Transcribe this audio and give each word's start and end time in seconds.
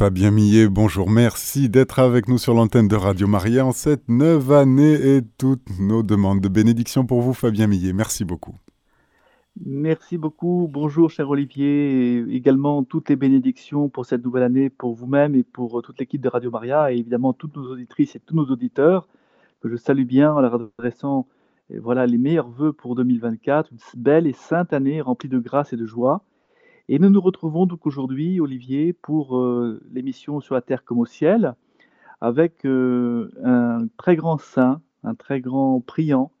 Fabien 0.00 0.30
Millet, 0.30 0.66
bonjour, 0.66 1.10
merci 1.10 1.68
d'être 1.68 1.98
avec 1.98 2.26
nous 2.26 2.38
sur 2.38 2.54
l'antenne 2.54 2.88
de 2.88 2.96
Radio 2.96 3.26
Maria 3.26 3.66
en 3.66 3.72
cette 3.72 4.08
neuve 4.08 4.50
année 4.50 4.94
et 4.94 5.20
toutes 5.36 5.78
nos 5.78 6.02
demandes 6.02 6.40
de 6.40 6.48
bénédiction 6.48 7.04
pour 7.04 7.20
vous, 7.20 7.34
Fabien 7.34 7.66
Millet. 7.66 7.92
Merci 7.92 8.24
beaucoup. 8.24 8.54
Merci 9.62 10.16
beaucoup. 10.16 10.70
Bonjour, 10.72 11.10
cher 11.10 11.28
Olivier, 11.28 12.24
également 12.30 12.82
toutes 12.82 13.10
les 13.10 13.16
bénédictions 13.16 13.90
pour 13.90 14.06
cette 14.06 14.24
nouvelle 14.24 14.44
année 14.44 14.70
pour 14.70 14.94
vous-même 14.94 15.34
et 15.34 15.42
pour 15.42 15.82
toute 15.82 16.00
l'équipe 16.00 16.22
de 16.22 16.30
Radio 16.30 16.50
Maria, 16.50 16.90
et 16.90 16.96
évidemment 16.96 17.34
toutes 17.34 17.54
nos 17.54 17.70
auditrices 17.70 18.16
et 18.16 18.20
tous 18.20 18.34
nos 18.34 18.46
auditeurs, 18.46 19.06
que 19.60 19.68
je 19.68 19.76
salue 19.76 20.06
bien 20.06 20.32
en 20.32 20.40
leur 20.40 20.54
adressant 20.78 21.26
voilà, 21.78 22.06
les 22.06 22.16
meilleurs 22.16 22.48
voeux 22.48 22.72
pour 22.72 22.94
2024, 22.94 23.70
une 23.70 24.00
belle 24.00 24.26
et 24.26 24.32
sainte 24.32 24.72
année 24.72 25.02
remplie 25.02 25.28
de 25.28 25.38
grâce 25.38 25.74
et 25.74 25.76
de 25.76 25.84
joie. 25.84 26.22
Et 26.92 26.98
nous 26.98 27.08
nous 27.08 27.20
retrouvons 27.20 27.66
donc 27.66 27.86
aujourd'hui, 27.86 28.40
Olivier, 28.40 28.92
pour 28.92 29.38
euh, 29.38 29.80
l'émission 29.92 30.40
Sur 30.40 30.56
la 30.56 30.60
terre 30.60 30.82
comme 30.82 30.98
au 30.98 31.06
ciel, 31.06 31.54
avec 32.20 32.66
euh, 32.66 33.30
un 33.44 33.86
très 33.96 34.16
grand 34.16 34.38
saint, 34.38 34.82
un 35.04 35.14
très 35.14 35.40
grand 35.40 35.80
priant 35.80 36.32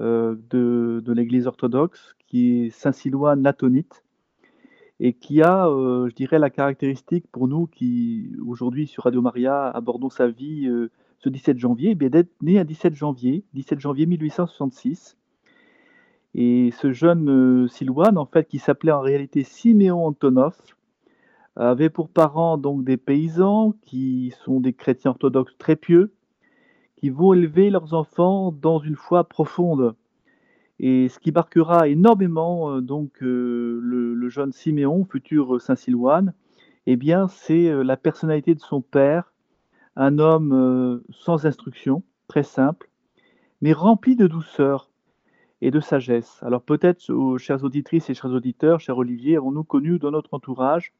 euh, 0.00 0.34
de, 0.50 1.12
l'Église 1.12 1.46
orthodoxe, 1.46 2.16
qui 2.26 2.64
est 2.64 2.70
Saint 2.70 2.90
Silouane 2.90 3.44
Latonite, 3.44 4.02
et 4.98 5.12
qui 5.12 5.40
a, 5.40 5.68
je 5.68 6.14
dirais, 6.16 6.40
la 6.40 6.50
caractéristique 6.50 7.26
pour 7.30 7.46
nous 7.46 7.68
qui, 7.68 8.32
aujourd'hui, 8.44 8.88
sur 8.88 9.04
Radio 9.04 9.22
Maria, 9.22 9.68
abordons 9.68 10.10
sa 10.10 10.26
vie 10.26 10.68
ce 11.20 11.28
17 11.28 11.60
janvier, 11.60 11.96
eh 12.00 12.10
d'être 12.10 12.32
né 12.42 12.58
un 12.58 12.64
17 12.64 12.96
janvier, 12.96 13.44
17 13.54 13.78
janvier 13.78 14.06
1866, 14.06 15.16
et 16.38 16.70
ce 16.70 16.92
jeune 16.92 17.30
euh, 17.30 17.66
Silouane, 17.66 18.18
en 18.18 18.26
fait, 18.26 18.46
qui 18.46 18.58
s'appelait 18.58 18.92
en 18.92 19.00
réalité 19.00 19.42
Siméon 19.42 20.04
Antonov, 20.04 20.54
avait 21.56 21.88
pour 21.88 22.10
parents 22.10 22.58
donc 22.58 22.84
des 22.84 22.98
paysans 22.98 23.72
qui 23.80 24.34
sont 24.44 24.60
des 24.60 24.74
chrétiens 24.74 25.12
orthodoxes 25.12 25.56
très 25.56 25.76
pieux, 25.76 26.12
qui 26.96 27.08
vont 27.08 27.32
élever 27.32 27.70
leurs 27.70 27.94
enfants 27.94 28.52
dans 28.52 28.78
une 28.80 28.96
foi 28.96 29.24
profonde. 29.24 29.94
Et 30.78 31.08
ce 31.08 31.18
qui 31.18 31.32
marquera 31.32 31.88
énormément 31.88 32.70
euh, 32.70 32.80
donc 32.82 33.22
euh, 33.22 33.80
le, 33.82 34.28
jeune 34.28 34.52
Siméon, 34.52 35.06
futur 35.06 35.58
Saint 35.58 35.74
Silouane, 35.74 36.34
eh 36.84 36.96
bien, 36.96 37.28
c'est 37.28 37.82
la 37.82 37.96
personnalité 37.96 38.54
de 38.54 38.60
son 38.60 38.82
père, 38.82 39.32
un 39.96 40.18
homme 40.18 41.02
sans 41.10 41.46
instruction, 41.46 42.04
très 42.28 42.42
simple, 42.42 42.90
mais 43.60 43.72
rempli 43.72 44.14
de 44.14 44.26
douceur, 44.26 44.90
et 45.62 45.70
de 45.70 45.80
sagesse. 45.80 46.38
Alors 46.42 46.62
peut-être, 46.62 47.36
chères 47.38 47.64
auditrices 47.64 48.10
et 48.10 48.14
chers 48.14 48.30
auditeurs, 48.30 48.80
cher 48.80 48.98
Olivier, 48.98 49.36
avons-nous 49.36 49.64
connu 49.64 49.98
dans 49.98 50.10
notre 50.10 50.34
entourage 50.34 50.92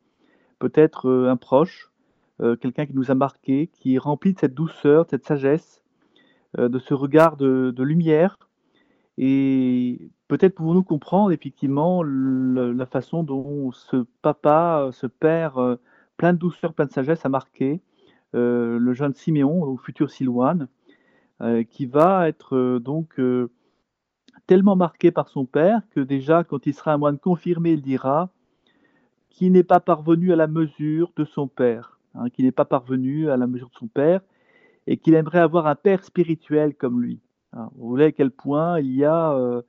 peut-être 0.59 1.09
euh, 1.09 1.31
un 1.31 1.37
proche, 1.37 1.91
euh, 2.41 2.57
quelqu'un 2.57 2.87
qui 2.87 2.95
nous 2.95 3.11
a 3.11 3.15
marqué, 3.15 3.69
qui 3.73 3.95
est 3.95 3.99
rempli 3.99 4.35
de 4.35 4.39
cette 4.39 4.55
douceur, 4.55 5.05
de 5.05 5.11
cette 5.11 5.25
sagesse, 5.25 5.83
euh, 6.59 6.69
de 6.69 6.79
ce 6.79 6.95
regard 6.95 7.37
de, 7.37 7.75
lumière? 7.83 8.39
Et 9.19 10.11
peut-être 10.29 10.55
pouvons-nous 10.55 10.83
comprendre 10.83 11.33
effectivement 11.33 12.03
la 12.03 12.85
façon 12.85 13.23
dont 13.23 13.73
ce 13.73 14.05
papa, 14.21 14.91
ce 14.93 15.07
père, 15.07 15.79
plein 16.19 16.35
de 16.35 16.39
douceur, 16.39 16.75
plein 16.75 16.85
de 16.85 16.93
sagesse, 16.93 17.25
a 17.25 17.31
marqué 17.31 17.81
le 18.35 18.93
jeune 18.93 19.15
Siméon, 19.15 19.63
au 19.63 19.79
futur 19.79 20.11
Silouane, 20.11 20.69
qui 21.71 21.87
va 21.87 22.29
être 22.29 22.79
donc 22.79 23.19
tellement 24.47 24.77
marqué 24.77 25.11
par 25.11 25.29
son 25.29 25.45
père 25.45 25.83
que 25.91 26.01
déjà, 26.01 26.45
quand 26.45 26.67
il 26.67 26.75
sera 26.75 26.93
un 26.93 26.99
moine 26.99 27.19
confirmé, 27.19 27.73
il 27.73 27.83
dira 27.83 28.31
qu'il 29.31 29.53
n'est 29.53 29.65
pas 29.65 29.81
parvenu 29.81 30.33
à 30.33 30.37
la 30.37 30.47
mesure 30.47 31.13
de 31.17 31.25
son 31.25 31.49
père, 31.49 31.99
hein, 32.15 32.31
qu'il 32.31 32.45
n'est 32.45 32.53
pas 32.53 32.65
parvenu 32.65 33.31
à 33.31 33.37
la 33.37 33.47
mesure 33.47 33.69
de 33.69 33.75
son 33.75 33.89
père, 33.89 34.21
et 34.87 34.97
qu'il 34.97 35.15
aimerait 35.15 35.41
avoir 35.41 35.67
un 35.67 35.75
père 35.75 36.05
spirituel 36.05 36.75
comme 36.75 37.03
lui. 37.03 37.21
Vous 37.75 37.89
voyez 37.89 38.07
à 38.07 38.13
quel 38.13 38.31
point 38.31 38.81
il 38.81 38.95
y 38.95 39.05
a 39.05 39.33
euh, 39.33 39.63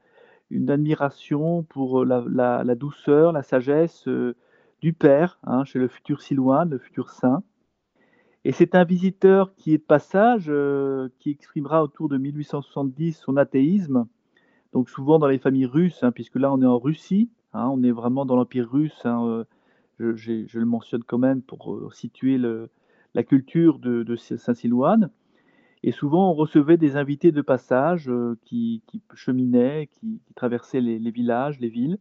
une 0.50 0.70
admiration 0.70 1.64
pour 1.64 2.06
la, 2.06 2.76
douceur, 2.76 3.32
la 3.32 3.44
sagesse 3.44 4.08
euh, 4.08 4.36
du 4.82 4.94
père 4.94 5.40
hein, 5.44 5.64
chez 5.64 5.80
le 5.80 5.88
futur 5.88 6.22
Silouane, 6.22 6.70
le 6.70 6.80
futur 6.80 7.10
saint. 7.10 7.44
Et 8.44 8.52
c'est 8.52 8.76
un 8.76 8.84
visiteur 8.84 9.54
qui 9.56 9.74
est 9.74 9.78
de 9.78 9.84
passage, 9.84 10.46
euh, 10.50 11.10
qui 11.20 11.32
exprimera 11.32 11.84
autour 11.84 12.10
de 12.10 12.18
1870 12.18 13.18
son 13.18 13.38
athéisme, 13.38 14.06
donc 14.78 14.92
souvent 14.92 15.18
dans 15.18 15.26
les 15.26 15.40
familles 15.40 15.66
russes, 15.66 16.04
hein, 16.04 16.12
puisque 16.12 16.36
là 16.36 16.54
on 16.54 16.62
est 16.62 16.66
en 16.68 16.78
Russie, 16.78 17.32
hein, 17.54 17.68
on 17.74 17.82
est 17.82 17.90
vraiment 17.90 18.28
dans 18.28 18.36
l'Empire 18.36 18.70
russe, 18.70 19.02
hein, 19.06 19.26
euh, 20.00 20.16
je, 20.16 20.56
le 20.56 20.66
mentionne 20.66 21.02
quand 21.02 21.18
même 21.18 21.42
pour 21.42 21.74
euh, 21.74 21.90
situer 21.92 22.38
la 22.38 23.24
culture 23.24 23.80
de, 23.80 24.16
Saint-Silouane. 24.16 25.10
Et 25.82 25.92
souvent 25.92 26.30
on 26.30 26.36
recevait 26.36 26.78
des 26.78 26.96
invités 26.96 27.32
de 27.32 27.42
passage 27.42 28.08
euh, 28.08 28.38
qui, 28.46 28.84
cheminaient, 29.16 29.90
qui, 29.94 30.20
traversaient 30.36 30.80
les, 30.80 31.10
villages, 31.10 31.60
les 31.60 31.70
villes. 31.70 31.98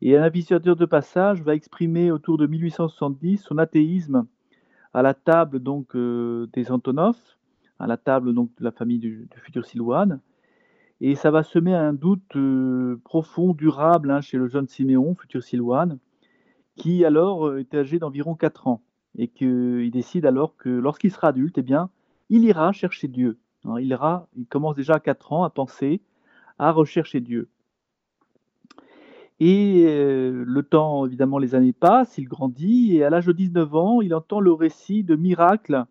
Et 0.00 0.16
un 0.16 0.28
visitateur 0.28 0.76
de 0.76 0.86
passage 0.86 1.42
va 1.42 1.56
exprimer 1.56 2.12
autour 2.12 2.38
de 2.38 2.46
1870 2.46 3.38
son 3.38 3.58
athéisme 3.58 4.28
à 4.94 5.02
la 5.02 5.14
table 5.14 5.58
donc 5.58 5.96
des 5.96 6.70
Antonov, 6.70 7.16
à 7.80 7.88
la 7.88 7.96
table 7.96 8.32
donc 8.32 8.50
de 8.60 8.62
la 8.62 8.70
famille 8.70 9.00
du, 9.00 9.28
du 9.28 9.40
futur 9.40 9.66
Silouane. 9.66 10.20
Et 11.00 11.14
ça 11.14 11.30
va 11.30 11.42
semer 11.42 11.74
un 11.74 11.94
doute 11.94 12.36
euh, 12.36 13.00
profond, 13.04 13.54
durable 13.54 14.10
hein, 14.10 14.20
chez 14.20 14.36
le 14.36 14.48
jeune 14.48 14.68
Siméon, 14.68 15.14
futur 15.14 15.42
Silouane, 15.42 15.98
qui 16.76 17.04
alors 17.06 17.46
euh, 17.46 17.60
était 17.60 17.78
âgé 17.78 17.98
d'environ 17.98 18.34
4 18.34 18.68
ans. 18.68 18.82
Et 19.16 19.28
qu'il 19.28 19.90
décide 19.90 20.26
alors 20.26 20.56
que 20.56 20.68
lorsqu'il 20.68 21.10
sera 21.10 21.28
adulte, 21.28 21.58
eh 21.58 21.62
bien, 21.62 21.90
il 22.28 22.44
ira 22.44 22.70
chercher 22.72 23.08
Dieu. 23.08 23.38
Hein. 23.64 23.76
il 23.80 24.46
commence 24.46 24.76
déjà 24.76 24.94
à 24.94 25.00
4 25.00 25.32
ans 25.32 25.44
à 25.44 25.50
penser 25.50 26.00
à 26.58 26.70
rechercher 26.70 27.20
Dieu. 27.20 27.48
Et 29.40 29.84
euh, 29.86 30.44
le 30.46 30.62
temps, 30.62 31.06
évidemment, 31.06 31.38
les 31.38 31.54
années 31.54 31.72
passent, 31.72 32.18
il 32.18 32.28
grandit, 32.28 32.96
et 32.96 33.04
à 33.04 33.10
l'âge 33.10 33.24
de 33.24 33.32
19 33.32 33.74
ans, 33.74 34.00
il 34.02 34.14
entend 34.14 34.40
le 34.40 34.52
récit 34.52 35.02
de 35.02 35.16
miracles 35.16 35.86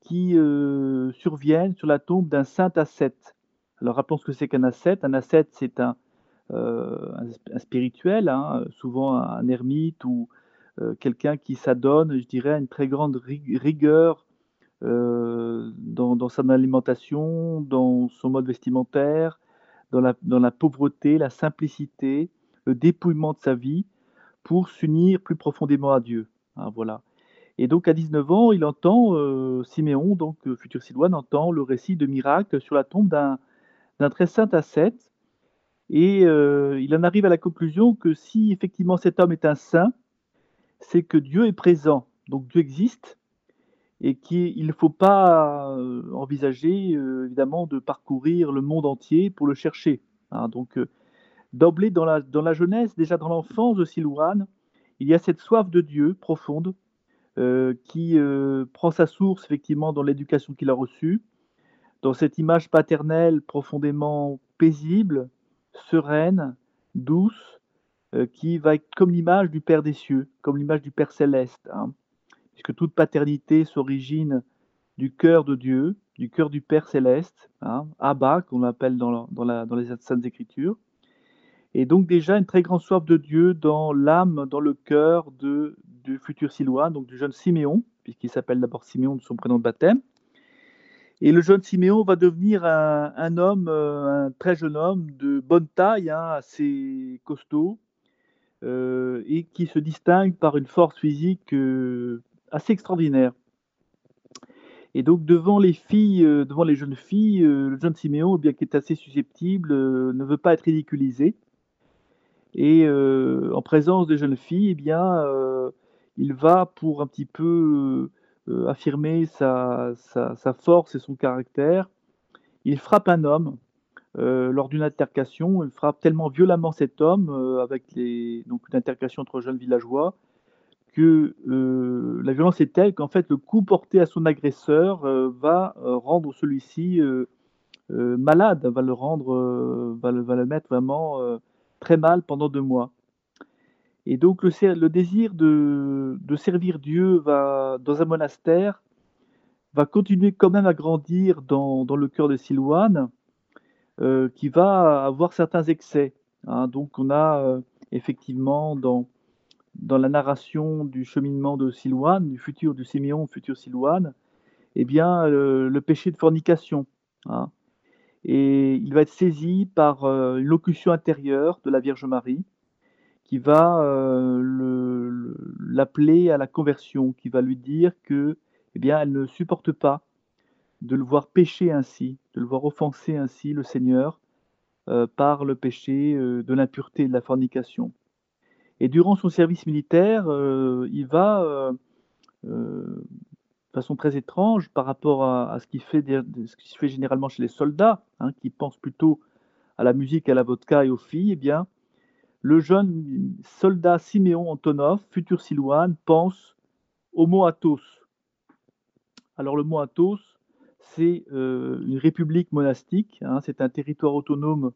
qui 0.00 0.34
surviennent 1.14 1.76
sur 1.76 1.86
la 1.86 2.00
tombe 2.00 2.28
d'un 2.28 2.42
saint 2.42 2.72
ascète. 2.74 3.36
Alors 3.80 3.96
rappelons 3.96 4.18
ce 4.18 4.24
que 4.24 4.32
c'est 4.32 4.48
qu'un 4.48 4.62
ascète. 4.62 5.04
Un 5.04 5.14
ascète, 5.14 5.48
c'est 5.52 5.80
un, 5.80 5.96
euh, 6.52 7.12
spirituel, 7.58 8.28
hein, 8.28 8.64
souvent 8.70 9.14
un 9.14 9.46
ermite 9.46 10.04
ou 10.04 10.28
euh, 10.80 10.94
quelqu'un 10.98 11.36
qui 11.36 11.54
s'adonne, 11.54 12.18
je 12.18 12.26
dirais, 12.26 12.54
à 12.54 12.58
une 12.58 12.66
très 12.66 12.88
grande 12.88 13.16
rigueur 13.16 14.26
euh, 14.82 15.70
dans, 15.76 16.28
son 16.28 16.48
alimentation, 16.48 17.60
dans 17.60 18.08
son 18.08 18.30
mode 18.30 18.46
vestimentaire, 18.46 19.38
dans 19.92 20.00
la, 20.00 20.50
pauvreté, 20.50 21.18
la 21.18 21.30
simplicité, 21.30 22.30
le 22.64 22.74
dépouillement 22.74 23.32
de 23.32 23.38
sa 23.38 23.54
vie 23.54 23.86
pour 24.42 24.70
s'unir 24.70 25.20
plus 25.20 25.36
profondément 25.36 25.92
à 25.92 26.00
Dieu. 26.00 26.26
Hein, 26.56 26.70
voilà. 26.74 27.02
Et 27.58 27.68
donc 27.68 27.86
à 27.86 27.92
19 27.92 28.30
ans, 28.30 28.52
il 28.52 28.64
entend, 28.64 29.14
Siméon, 29.64 30.16
donc 30.16 30.36
futur 30.56 30.82
Silouane, 30.82 31.14
entend 31.14 31.52
le 31.52 31.62
récit 31.62 31.94
de 31.94 32.06
miracles 32.06 32.60
sur 32.60 32.74
la 32.74 32.84
tombe 32.84 33.08
d'un 33.08 33.38
très 34.08 34.26
saint 34.26 34.48
ascète. 34.52 35.10
Et 35.90 36.24
euh, 36.24 36.80
il 36.80 36.94
en 36.94 37.02
arrive 37.02 37.26
à 37.26 37.28
la 37.28 37.36
conclusion 37.36 37.94
que 37.94 38.14
si 38.14 38.52
effectivement 38.52 38.96
cet 38.96 39.18
homme 39.18 39.32
est 39.32 39.44
un 39.44 39.56
saint, 39.56 39.92
c'est 40.78 41.02
que 41.02 41.18
Dieu 41.18 41.46
est 41.46 41.52
présent, 41.52 42.06
donc 42.28 42.46
Dieu 42.46 42.60
existe, 42.60 43.18
et 44.00 44.14
qu'il 44.14 44.66
ne 44.66 44.72
faut 44.72 44.88
pas 44.88 45.76
euh, 45.76 46.10
envisager 46.14 46.94
euh, 46.94 47.26
évidemment 47.26 47.66
de 47.66 47.80
parcourir 47.80 48.52
le 48.52 48.62
monde 48.62 48.86
entier 48.86 49.30
pour 49.30 49.48
le 49.48 49.54
chercher. 49.54 50.00
Hein. 50.30 50.48
donc 50.48 50.78
d'emblée 51.52 51.90
dans 51.90 52.04
la, 52.04 52.20
dans 52.20 52.42
la 52.42 52.52
jeunesse, 52.52 52.94
déjà 52.94 53.16
dans 53.16 53.28
l'enfance 53.28 53.76
de 53.76 53.84
Silouane, 53.84 54.46
il 55.00 55.08
y 55.08 55.14
a 55.14 55.18
cette 55.18 55.40
soif 55.40 55.68
de 55.68 55.80
Dieu 55.80 56.14
profonde 56.14 56.72
qui 57.84 58.18
prend 58.74 58.90
sa 58.90 59.06
source 59.06 59.44
effectivement 59.46 59.92
dans 59.92 60.02
l'éducation 60.02 60.52
qu'il 60.54 60.68
a 60.68 60.74
reçue, 60.74 61.22
dans 62.02 62.14
cette 62.14 62.38
image 62.38 62.70
paternelle 62.70 63.42
profondément 63.42 64.40
paisible, 64.58 65.28
sereine, 65.72 66.56
douce, 66.94 67.60
euh, 68.14 68.26
qui 68.26 68.58
va 68.58 68.74
être 68.74 68.88
comme 68.96 69.10
l'image 69.10 69.50
du 69.50 69.60
Père 69.60 69.82
des 69.82 69.92
cieux, 69.92 70.28
comme 70.42 70.56
l'image 70.56 70.82
du 70.82 70.90
Père 70.90 71.12
céleste, 71.12 71.68
hein. 71.72 71.92
puisque 72.52 72.74
toute 72.74 72.92
paternité 72.92 73.64
s'origine 73.64 74.42
du 74.98 75.12
cœur 75.12 75.44
de 75.44 75.54
Dieu, 75.54 75.96
du 76.18 76.28
cœur 76.28 76.50
du 76.50 76.60
Père 76.60 76.88
céleste, 76.88 77.50
hein, 77.62 77.86
Abba, 77.98 78.42
qu'on 78.42 78.62
appelle 78.64 78.96
dans, 78.96 79.28
dans, 79.30 79.76
les 79.76 79.86
Saintes 80.00 80.26
Écritures. 80.26 80.76
Et 81.72 81.86
donc 81.86 82.06
déjà 82.06 82.36
une 82.36 82.46
très 82.46 82.62
grande 82.62 82.80
soif 82.80 83.04
de 83.04 83.16
Dieu 83.16 83.54
dans 83.54 83.92
l'âme, 83.92 84.46
dans 84.50 84.60
le 84.60 84.74
cœur 84.74 85.30
du 85.30 86.18
futur 86.18 86.50
Silois, 86.50 86.90
donc 86.90 87.06
du 87.06 87.16
jeune 87.16 87.32
Siméon, 87.32 87.84
puisqu'il 88.02 88.28
s'appelle 88.28 88.60
d'abord 88.60 88.82
Siméon 88.82 89.14
de 89.14 89.22
son 89.22 89.36
prénom 89.36 89.58
de 89.58 89.62
baptême. 89.62 90.00
Et 91.22 91.32
le 91.32 91.42
jeune 91.42 91.62
Siméon 91.62 92.02
va 92.02 92.16
devenir 92.16 92.64
un, 92.64 93.36
homme, 93.36 93.68
euh, 93.68 94.26
un 94.26 94.30
très 94.38 94.56
jeune 94.56 94.76
homme 94.76 95.10
de 95.18 95.40
bonne 95.40 95.66
taille, 95.74 96.08
hein, 96.08 96.30
assez 96.30 97.20
costaud, 97.24 97.78
euh, 98.62 99.22
et 99.26 99.44
qui 99.44 99.66
se 99.66 99.78
distingue 99.78 100.34
par 100.34 100.56
une 100.56 100.66
force 100.66 100.98
physique 100.98 101.52
euh, 101.52 102.22
assez 102.50 102.72
extraordinaire. 102.72 103.32
Et 104.94 105.02
donc 105.02 105.24
devant 105.24 105.58
les 105.58 105.74
filles, 105.74 106.22
devant 106.22 106.64
les 106.64 106.74
jeunes 106.74 106.96
filles, 106.96 107.40
le 107.42 107.76
jeune 107.76 107.94
Siméon, 107.94 108.36
eh 108.36 108.40
bien 108.40 108.52
qui 108.52 108.64
est 108.64 108.74
assez 108.74 108.96
susceptible, 108.96 109.72
ne 109.72 110.24
veut 110.24 110.38
pas 110.38 110.54
être 110.54 110.62
ridiculisé. 110.62 111.36
Et 112.54 112.88
en 112.90 113.62
présence 113.62 114.08
des 114.08 114.16
jeunes 114.16 114.36
filles, 114.36 114.70
eh 114.70 114.74
bien, 114.74 115.24
il 116.16 116.34
va 116.34 116.66
pour 116.66 117.02
un 117.02 117.06
petit 117.06 117.24
peu 117.24 118.10
affirmer 118.66 119.26
sa, 119.26 119.94
force 120.58 120.94
et 120.94 120.98
son 120.98 121.14
caractère. 121.14 121.88
Il 122.64 122.78
frappe 122.78 123.08
un 123.08 123.24
homme 123.24 123.56
euh, 124.18 124.50
lors 124.50 124.68
d'une 124.68 124.82
altercation. 124.82 125.62
Il 125.64 125.70
frappe 125.70 126.00
tellement 126.00 126.28
violemment 126.28 126.72
cet 126.72 127.00
homme, 127.00 127.30
euh, 127.30 127.62
avec 127.62 127.84
donc 128.46 128.68
une 128.68 128.76
altercation 128.76 129.22
entre 129.22 129.40
jeunes 129.40 129.56
villageois, 129.56 130.14
que 130.92 131.36
euh, 131.48 132.20
la 132.24 132.32
violence 132.32 132.60
est 132.60 132.72
telle 132.72 132.94
qu'en 132.94 133.06
fait 133.08 133.26
le 133.30 133.36
coup 133.36 133.62
porté 133.62 134.00
à 134.00 134.06
son 134.06 134.26
agresseur 134.26 135.02
va 135.30 135.74
rendre 135.76 136.34
celui-ci 136.34 137.00
malade, 137.88 138.66
va 138.66 138.82
le 138.82 138.92
rendre, 138.92 139.96
va, 140.00 140.10
le, 140.10 140.46
mettre 140.46 140.68
vraiment 140.68 141.38
très 141.78 141.96
mal 141.96 142.22
pendant 142.22 142.48
deux 142.48 142.60
mois. 142.60 142.90
Et 144.06 144.16
donc 144.16 144.42
le, 144.42 144.88
désir 144.88 145.34
de, 145.34 146.18
servir 146.36 146.78
Dieu 146.78 147.18
va, 147.18 147.78
dans 147.80 148.02
un 148.02 148.04
monastère 148.04 148.82
va 149.74 149.86
continuer 149.86 150.32
quand 150.32 150.50
même 150.50 150.66
à 150.66 150.74
grandir 150.74 151.42
dans, 151.42 151.84
le 151.84 152.08
cœur 152.08 152.28
de 152.28 152.36
Silouane, 152.36 153.08
euh, 154.00 154.28
qui 154.34 154.48
va 154.48 155.04
avoir 155.04 155.32
certains 155.32 155.62
excès. 155.62 156.14
Hein. 156.46 156.66
Donc 156.66 156.98
on 156.98 157.10
a 157.10 157.40
euh, 157.40 157.60
effectivement 157.92 158.74
dans, 158.74 159.06
dans 159.76 159.98
la 159.98 160.08
narration 160.08 160.84
du 160.84 161.04
cheminement 161.04 161.56
de 161.56 161.70
Silouane, 161.70 162.28
du 162.28 162.38
futur 162.38 162.74
du 162.74 162.84
Siméon, 162.84 163.26
futur 163.26 163.56
Silouane, 163.56 164.14
eh 164.74 164.84
bien 164.84 165.28
le 165.28 165.80
péché 165.80 166.10
de 166.10 166.16
fornication. 166.16 166.86
Hein. 167.26 167.50
Et 168.24 168.74
il 168.74 168.92
va 168.92 169.02
être 169.02 169.12
saisi 169.12 169.68
par 169.74 170.04
euh, 170.04 170.36
une 170.36 170.46
locution 170.46 170.92
intérieure 170.92 171.60
de 171.64 171.70
la 171.70 171.80
Vierge 171.80 172.04
Marie 172.04 172.44
qui 173.30 173.38
va 173.38 173.80
l'appeler 175.60 176.30
à 176.30 176.36
la 176.36 176.48
conversion, 176.48 177.12
qui 177.12 177.28
va 177.28 177.40
lui 177.42 177.54
dire 177.54 177.92
que, 178.02 178.36
eh 178.74 178.78
bien, 178.80 178.98
elle 178.98 179.12
ne 179.12 179.24
supporte 179.24 179.70
pas 179.70 180.02
de 180.82 180.96
le 180.96 181.04
voir 181.04 181.28
pécher 181.28 181.70
ainsi, 181.70 182.18
de 182.34 182.40
le 182.40 182.46
voir 182.46 182.64
offenser 182.64 183.16
ainsi 183.16 183.52
le 183.52 183.62
Seigneur 183.62 184.18
euh, 184.88 185.06
par 185.06 185.44
le 185.44 185.54
péché 185.54 186.14
euh, 186.14 186.42
de 186.42 186.54
l'impureté 186.54 187.04
et 187.04 187.08
de 187.08 187.12
la 187.12 187.20
fornication. 187.20 187.92
Et 188.80 188.88
durant 188.88 189.14
son 189.14 189.28
service 189.28 189.64
militaire, 189.64 190.24
euh, 190.26 190.88
il 190.90 191.06
va, 191.06 191.70
de 192.42 193.04
façon 193.72 193.94
très 193.94 194.16
étrange 194.16 194.70
par 194.70 194.86
rapport 194.86 195.22
à, 195.24 195.56
ce, 195.60 195.68
qui 195.68 195.78
fait, 195.78 196.04
se 196.04 196.78
fait 196.78 196.88
généralement 196.88 197.28
chez 197.28 197.42
les 197.42 197.48
soldats, 197.48 198.02
hein, 198.18 198.32
qui 198.40 198.50
pensent 198.50 198.78
plutôt 198.78 199.20
à 199.78 199.84
la 199.84 199.92
musique, 199.92 200.28
à 200.28 200.34
la 200.34 200.42
vodka 200.42 200.84
et 200.84 200.90
aux 200.90 200.96
filles, 200.96 201.30
eh 201.30 201.36
bien, 201.36 201.68
le 202.42 202.60
jeune 202.60 203.36
soldat 203.44 203.98
Siméon 203.98 204.50
Antonov, 204.50 205.00
futur 205.10 205.40
Silouane, 205.40 205.96
pense 206.04 206.56
au 207.12 207.26
mot 207.26 207.44
Athos. 207.44 207.80
Alors 209.36 209.56
le 209.56 209.62
mot 209.62 209.78
Athos, 209.78 210.18
c'est 210.78 211.24
euh, 211.32 211.82
une 211.86 211.98
république 211.98 212.52
monastique, 212.52 213.18
hein, 213.22 213.40
c'est 213.42 213.60
un 213.60 213.68
territoire 213.68 214.14
autonome 214.14 214.72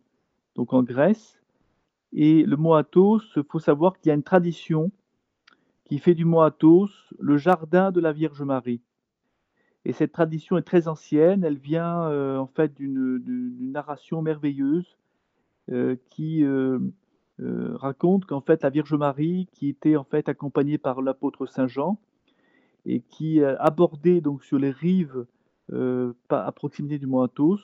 donc 0.55 0.73
en 0.73 0.83
Grèce. 0.83 1.41
Et 2.13 2.45
le 2.45 2.57
mot 2.57 2.75
Athos, 2.75 3.21
il 3.37 3.43
faut 3.45 3.59
savoir 3.59 3.99
qu'il 3.99 4.09
y 4.09 4.13
a 4.13 4.15
une 4.15 4.23
tradition 4.23 4.93
qui 5.85 5.99
fait 5.99 6.15
du 6.15 6.25
mot 6.25 6.43
Athos 6.43 6.91
le 7.19 7.37
jardin 7.37 7.91
de 7.91 8.01
la 8.01 8.13
Vierge 8.13 8.43
Marie. 8.43 8.81
Et 9.87 9.93
cette 9.93 10.13
tradition 10.13 10.57
est 10.57 10.63
très 10.63 10.89
ancienne, 10.89 11.45
elle 11.45 11.59
vient 11.59 12.09
euh, 12.09 12.39
en 12.39 12.47
fait 12.47 12.75
d'une 12.75 13.73
narration 13.73 14.23
merveilleuse 14.23 14.97
euh, 15.71 15.97
qui 16.11 16.45
raconte 17.39 18.27
qu'en 18.27 18.41
fait 18.41 18.63
la 18.63 18.71
Vierge 18.71 18.95
Marie, 18.95 19.49
qui 19.53 19.69
était 19.69 19.97
en 19.97 20.05
fait 20.05 20.29
accompagnée 20.29 20.79
par 20.79 21.03
l'apôtre 21.03 21.47
Saint 21.47 21.67
Jean 21.67 21.99
et 22.87 23.01
qui 23.01 23.43
abordait 23.43 24.21
donc 24.21 24.45
sur 24.45 24.59
les 24.59 24.71
rives 24.71 25.27
euh, 25.73 26.13
à 26.29 26.53
proximité 26.53 26.99
du 26.99 27.07
mont 27.07 27.23
Athos, 27.23 27.59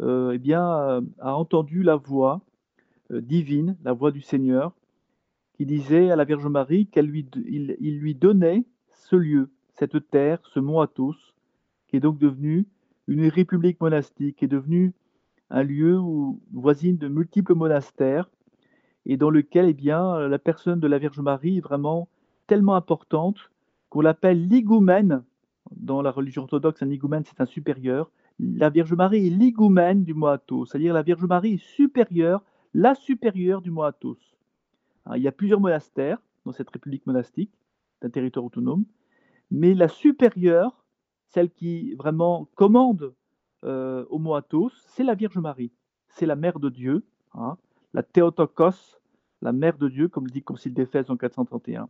euh, 0.00 0.32
eh 0.34 0.38
bien, 0.38 0.66
euh, 0.66 1.00
a 1.20 1.36
entendu 1.36 1.82
la 1.82 1.94
voix 1.94 2.40
divine, 3.10 3.76
la 3.84 3.92
voix 3.92 4.10
du 4.10 4.20
Seigneur, 4.20 4.74
qui 5.54 5.64
disait 5.64 6.10
à 6.10 6.16
la 6.16 6.24
Vierge 6.24 6.46
Marie 6.46 6.86
qu'il 6.86 7.06
lui, 7.06 8.14
donnait 8.14 8.66
ce 8.92 9.16
lieu, 9.16 9.50
cette 9.78 10.10
terre, 10.10 10.40
ce 10.52 10.60
mont 10.60 10.80
Athos, 10.80 11.14
qui 11.86 11.96
est 11.96 12.00
donc 12.00 12.18
devenu 12.18 12.66
une 13.06 13.26
république 13.28 13.80
monastique, 13.80 14.36
qui 14.36 14.44
est 14.44 14.48
devenu 14.48 14.92
un 15.48 15.62
lieu 15.62 15.98
voisine 16.52 16.98
de 16.98 17.08
multiples 17.08 17.54
monastères, 17.54 18.28
et 19.08 19.16
dans 19.16 19.30
lequel 19.30 19.68
eh 19.68 19.74
bien, 19.74 20.28
la 20.28 20.38
personne 20.38 20.80
de 20.80 20.86
la 20.86 20.98
Vierge 20.98 21.20
Marie 21.20 21.58
est 21.58 21.62
vraiment 21.62 22.08
tellement 22.46 22.76
importante 22.76 23.50
qu'on 23.88 24.02
l'appelle 24.02 24.46
l'Igoumène 24.46 25.24
dans 25.76 26.02
la 26.02 26.10
religion 26.10 26.42
orthodoxe, 26.42 26.82
un 26.82 26.90
higoumène, 26.90 27.24
c'est 27.24 27.40
un 27.40 27.46
supérieur. 27.46 28.10
La 28.38 28.70
Vierge 28.70 28.94
Marie 28.94 29.26
est 29.26 29.30
l'higoumène 29.30 30.04
du 30.04 30.14
Moatos, 30.14 30.66
c'est-à-dire 30.66 30.94
la 30.94 31.02
Vierge 31.02 31.24
Marie 31.24 31.54
est 31.54 31.64
supérieure, 31.64 32.42
la 32.74 32.94
supérieure 32.94 33.60
du 33.60 33.70
Moatos. 33.70 34.18
Hein, 35.06 35.16
il 35.16 35.22
y 35.22 35.28
a 35.28 35.32
plusieurs 35.32 35.60
monastères 35.60 36.18
dans 36.44 36.52
cette 36.52 36.70
république 36.70 37.06
monastique, 37.06 37.52
d'un 38.00 38.10
territoire 38.10 38.44
autonome, 38.44 38.84
mais 39.50 39.74
la 39.74 39.88
supérieure, 39.88 40.84
celle 41.26 41.50
qui 41.50 41.94
vraiment 41.94 42.48
commande 42.54 43.14
euh, 43.64 44.04
au 44.08 44.18
Moatos, 44.18 44.72
c'est 44.88 45.04
la 45.04 45.14
Vierge 45.14 45.38
Marie. 45.38 45.72
C'est 46.08 46.26
la 46.26 46.36
mère 46.36 46.60
de 46.60 46.68
Dieu, 46.68 47.04
hein, 47.34 47.56
la 47.92 48.02
Théotokos, 48.02 48.97
la 49.42 49.52
mère 49.52 49.78
de 49.78 49.88
Dieu, 49.88 50.08
comme 50.08 50.28
dit 50.28 50.40
le 50.40 50.44
Concile 50.44 50.74
d'Éphèse 50.74 51.10
en 51.10 51.16
431. 51.16 51.88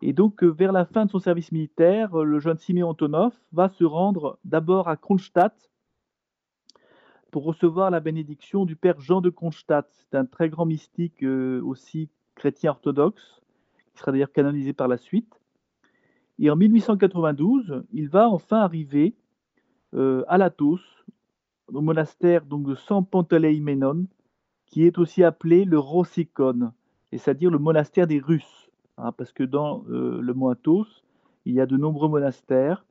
Et 0.00 0.12
donc, 0.12 0.44
euh, 0.44 0.48
vers 0.48 0.72
la 0.72 0.84
fin 0.84 1.06
de 1.06 1.10
son 1.10 1.18
service 1.18 1.50
militaire, 1.50 2.20
euh, 2.20 2.24
le 2.24 2.38
jeune 2.38 2.58
Siméon 2.58 2.90
Antonov 2.90 3.34
va 3.52 3.68
se 3.68 3.84
rendre 3.84 4.38
d'abord 4.44 4.88
à 4.88 4.96
Kronstadt 4.96 5.70
pour 7.30 7.44
recevoir 7.44 7.90
la 7.90 8.00
bénédiction 8.00 8.64
du 8.64 8.76
père 8.76 9.00
Jean 9.00 9.20
de 9.20 9.30
Kronstadt. 9.30 9.88
C'est 9.90 10.16
un 10.16 10.24
très 10.24 10.48
grand 10.48 10.66
mystique 10.66 11.22
euh, 11.24 11.60
aussi 11.64 12.08
chrétien 12.36 12.70
orthodoxe, 12.70 13.42
qui 13.92 13.98
sera 13.98 14.12
d'ailleurs 14.12 14.32
canonisé 14.32 14.72
par 14.72 14.86
la 14.86 14.98
suite. 14.98 15.40
Et 16.38 16.48
en 16.50 16.56
1892, 16.56 17.82
il 17.92 18.08
va 18.08 18.28
enfin 18.28 18.58
arriver 18.58 19.16
à 19.92 20.38
Latos, 20.38 20.82
au 21.72 21.80
monastère 21.80 22.44
donc, 22.44 22.64
de 22.64 22.76
San 22.76 23.04
Panteleimenon, 23.04 24.06
qui 24.70 24.84
est 24.84 24.98
aussi 24.98 25.24
appelé 25.24 25.64
le 25.64 25.78
Rossikon, 25.78 26.72
c'est-à-dire 27.10 27.50
le 27.50 27.58
monastère 27.58 28.06
des 28.06 28.18
Russes. 28.18 28.70
Hein, 28.98 29.12
parce 29.12 29.32
que 29.32 29.44
dans 29.44 29.84
euh, 29.88 30.20
le 30.20 30.34
mont 30.34 30.48
Athos, 30.48 30.86
il 31.44 31.54
y 31.54 31.60
a 31.60 31.66
de 31.66 31.76
nombreux 31.76 32.08
monastères 32.08 32.84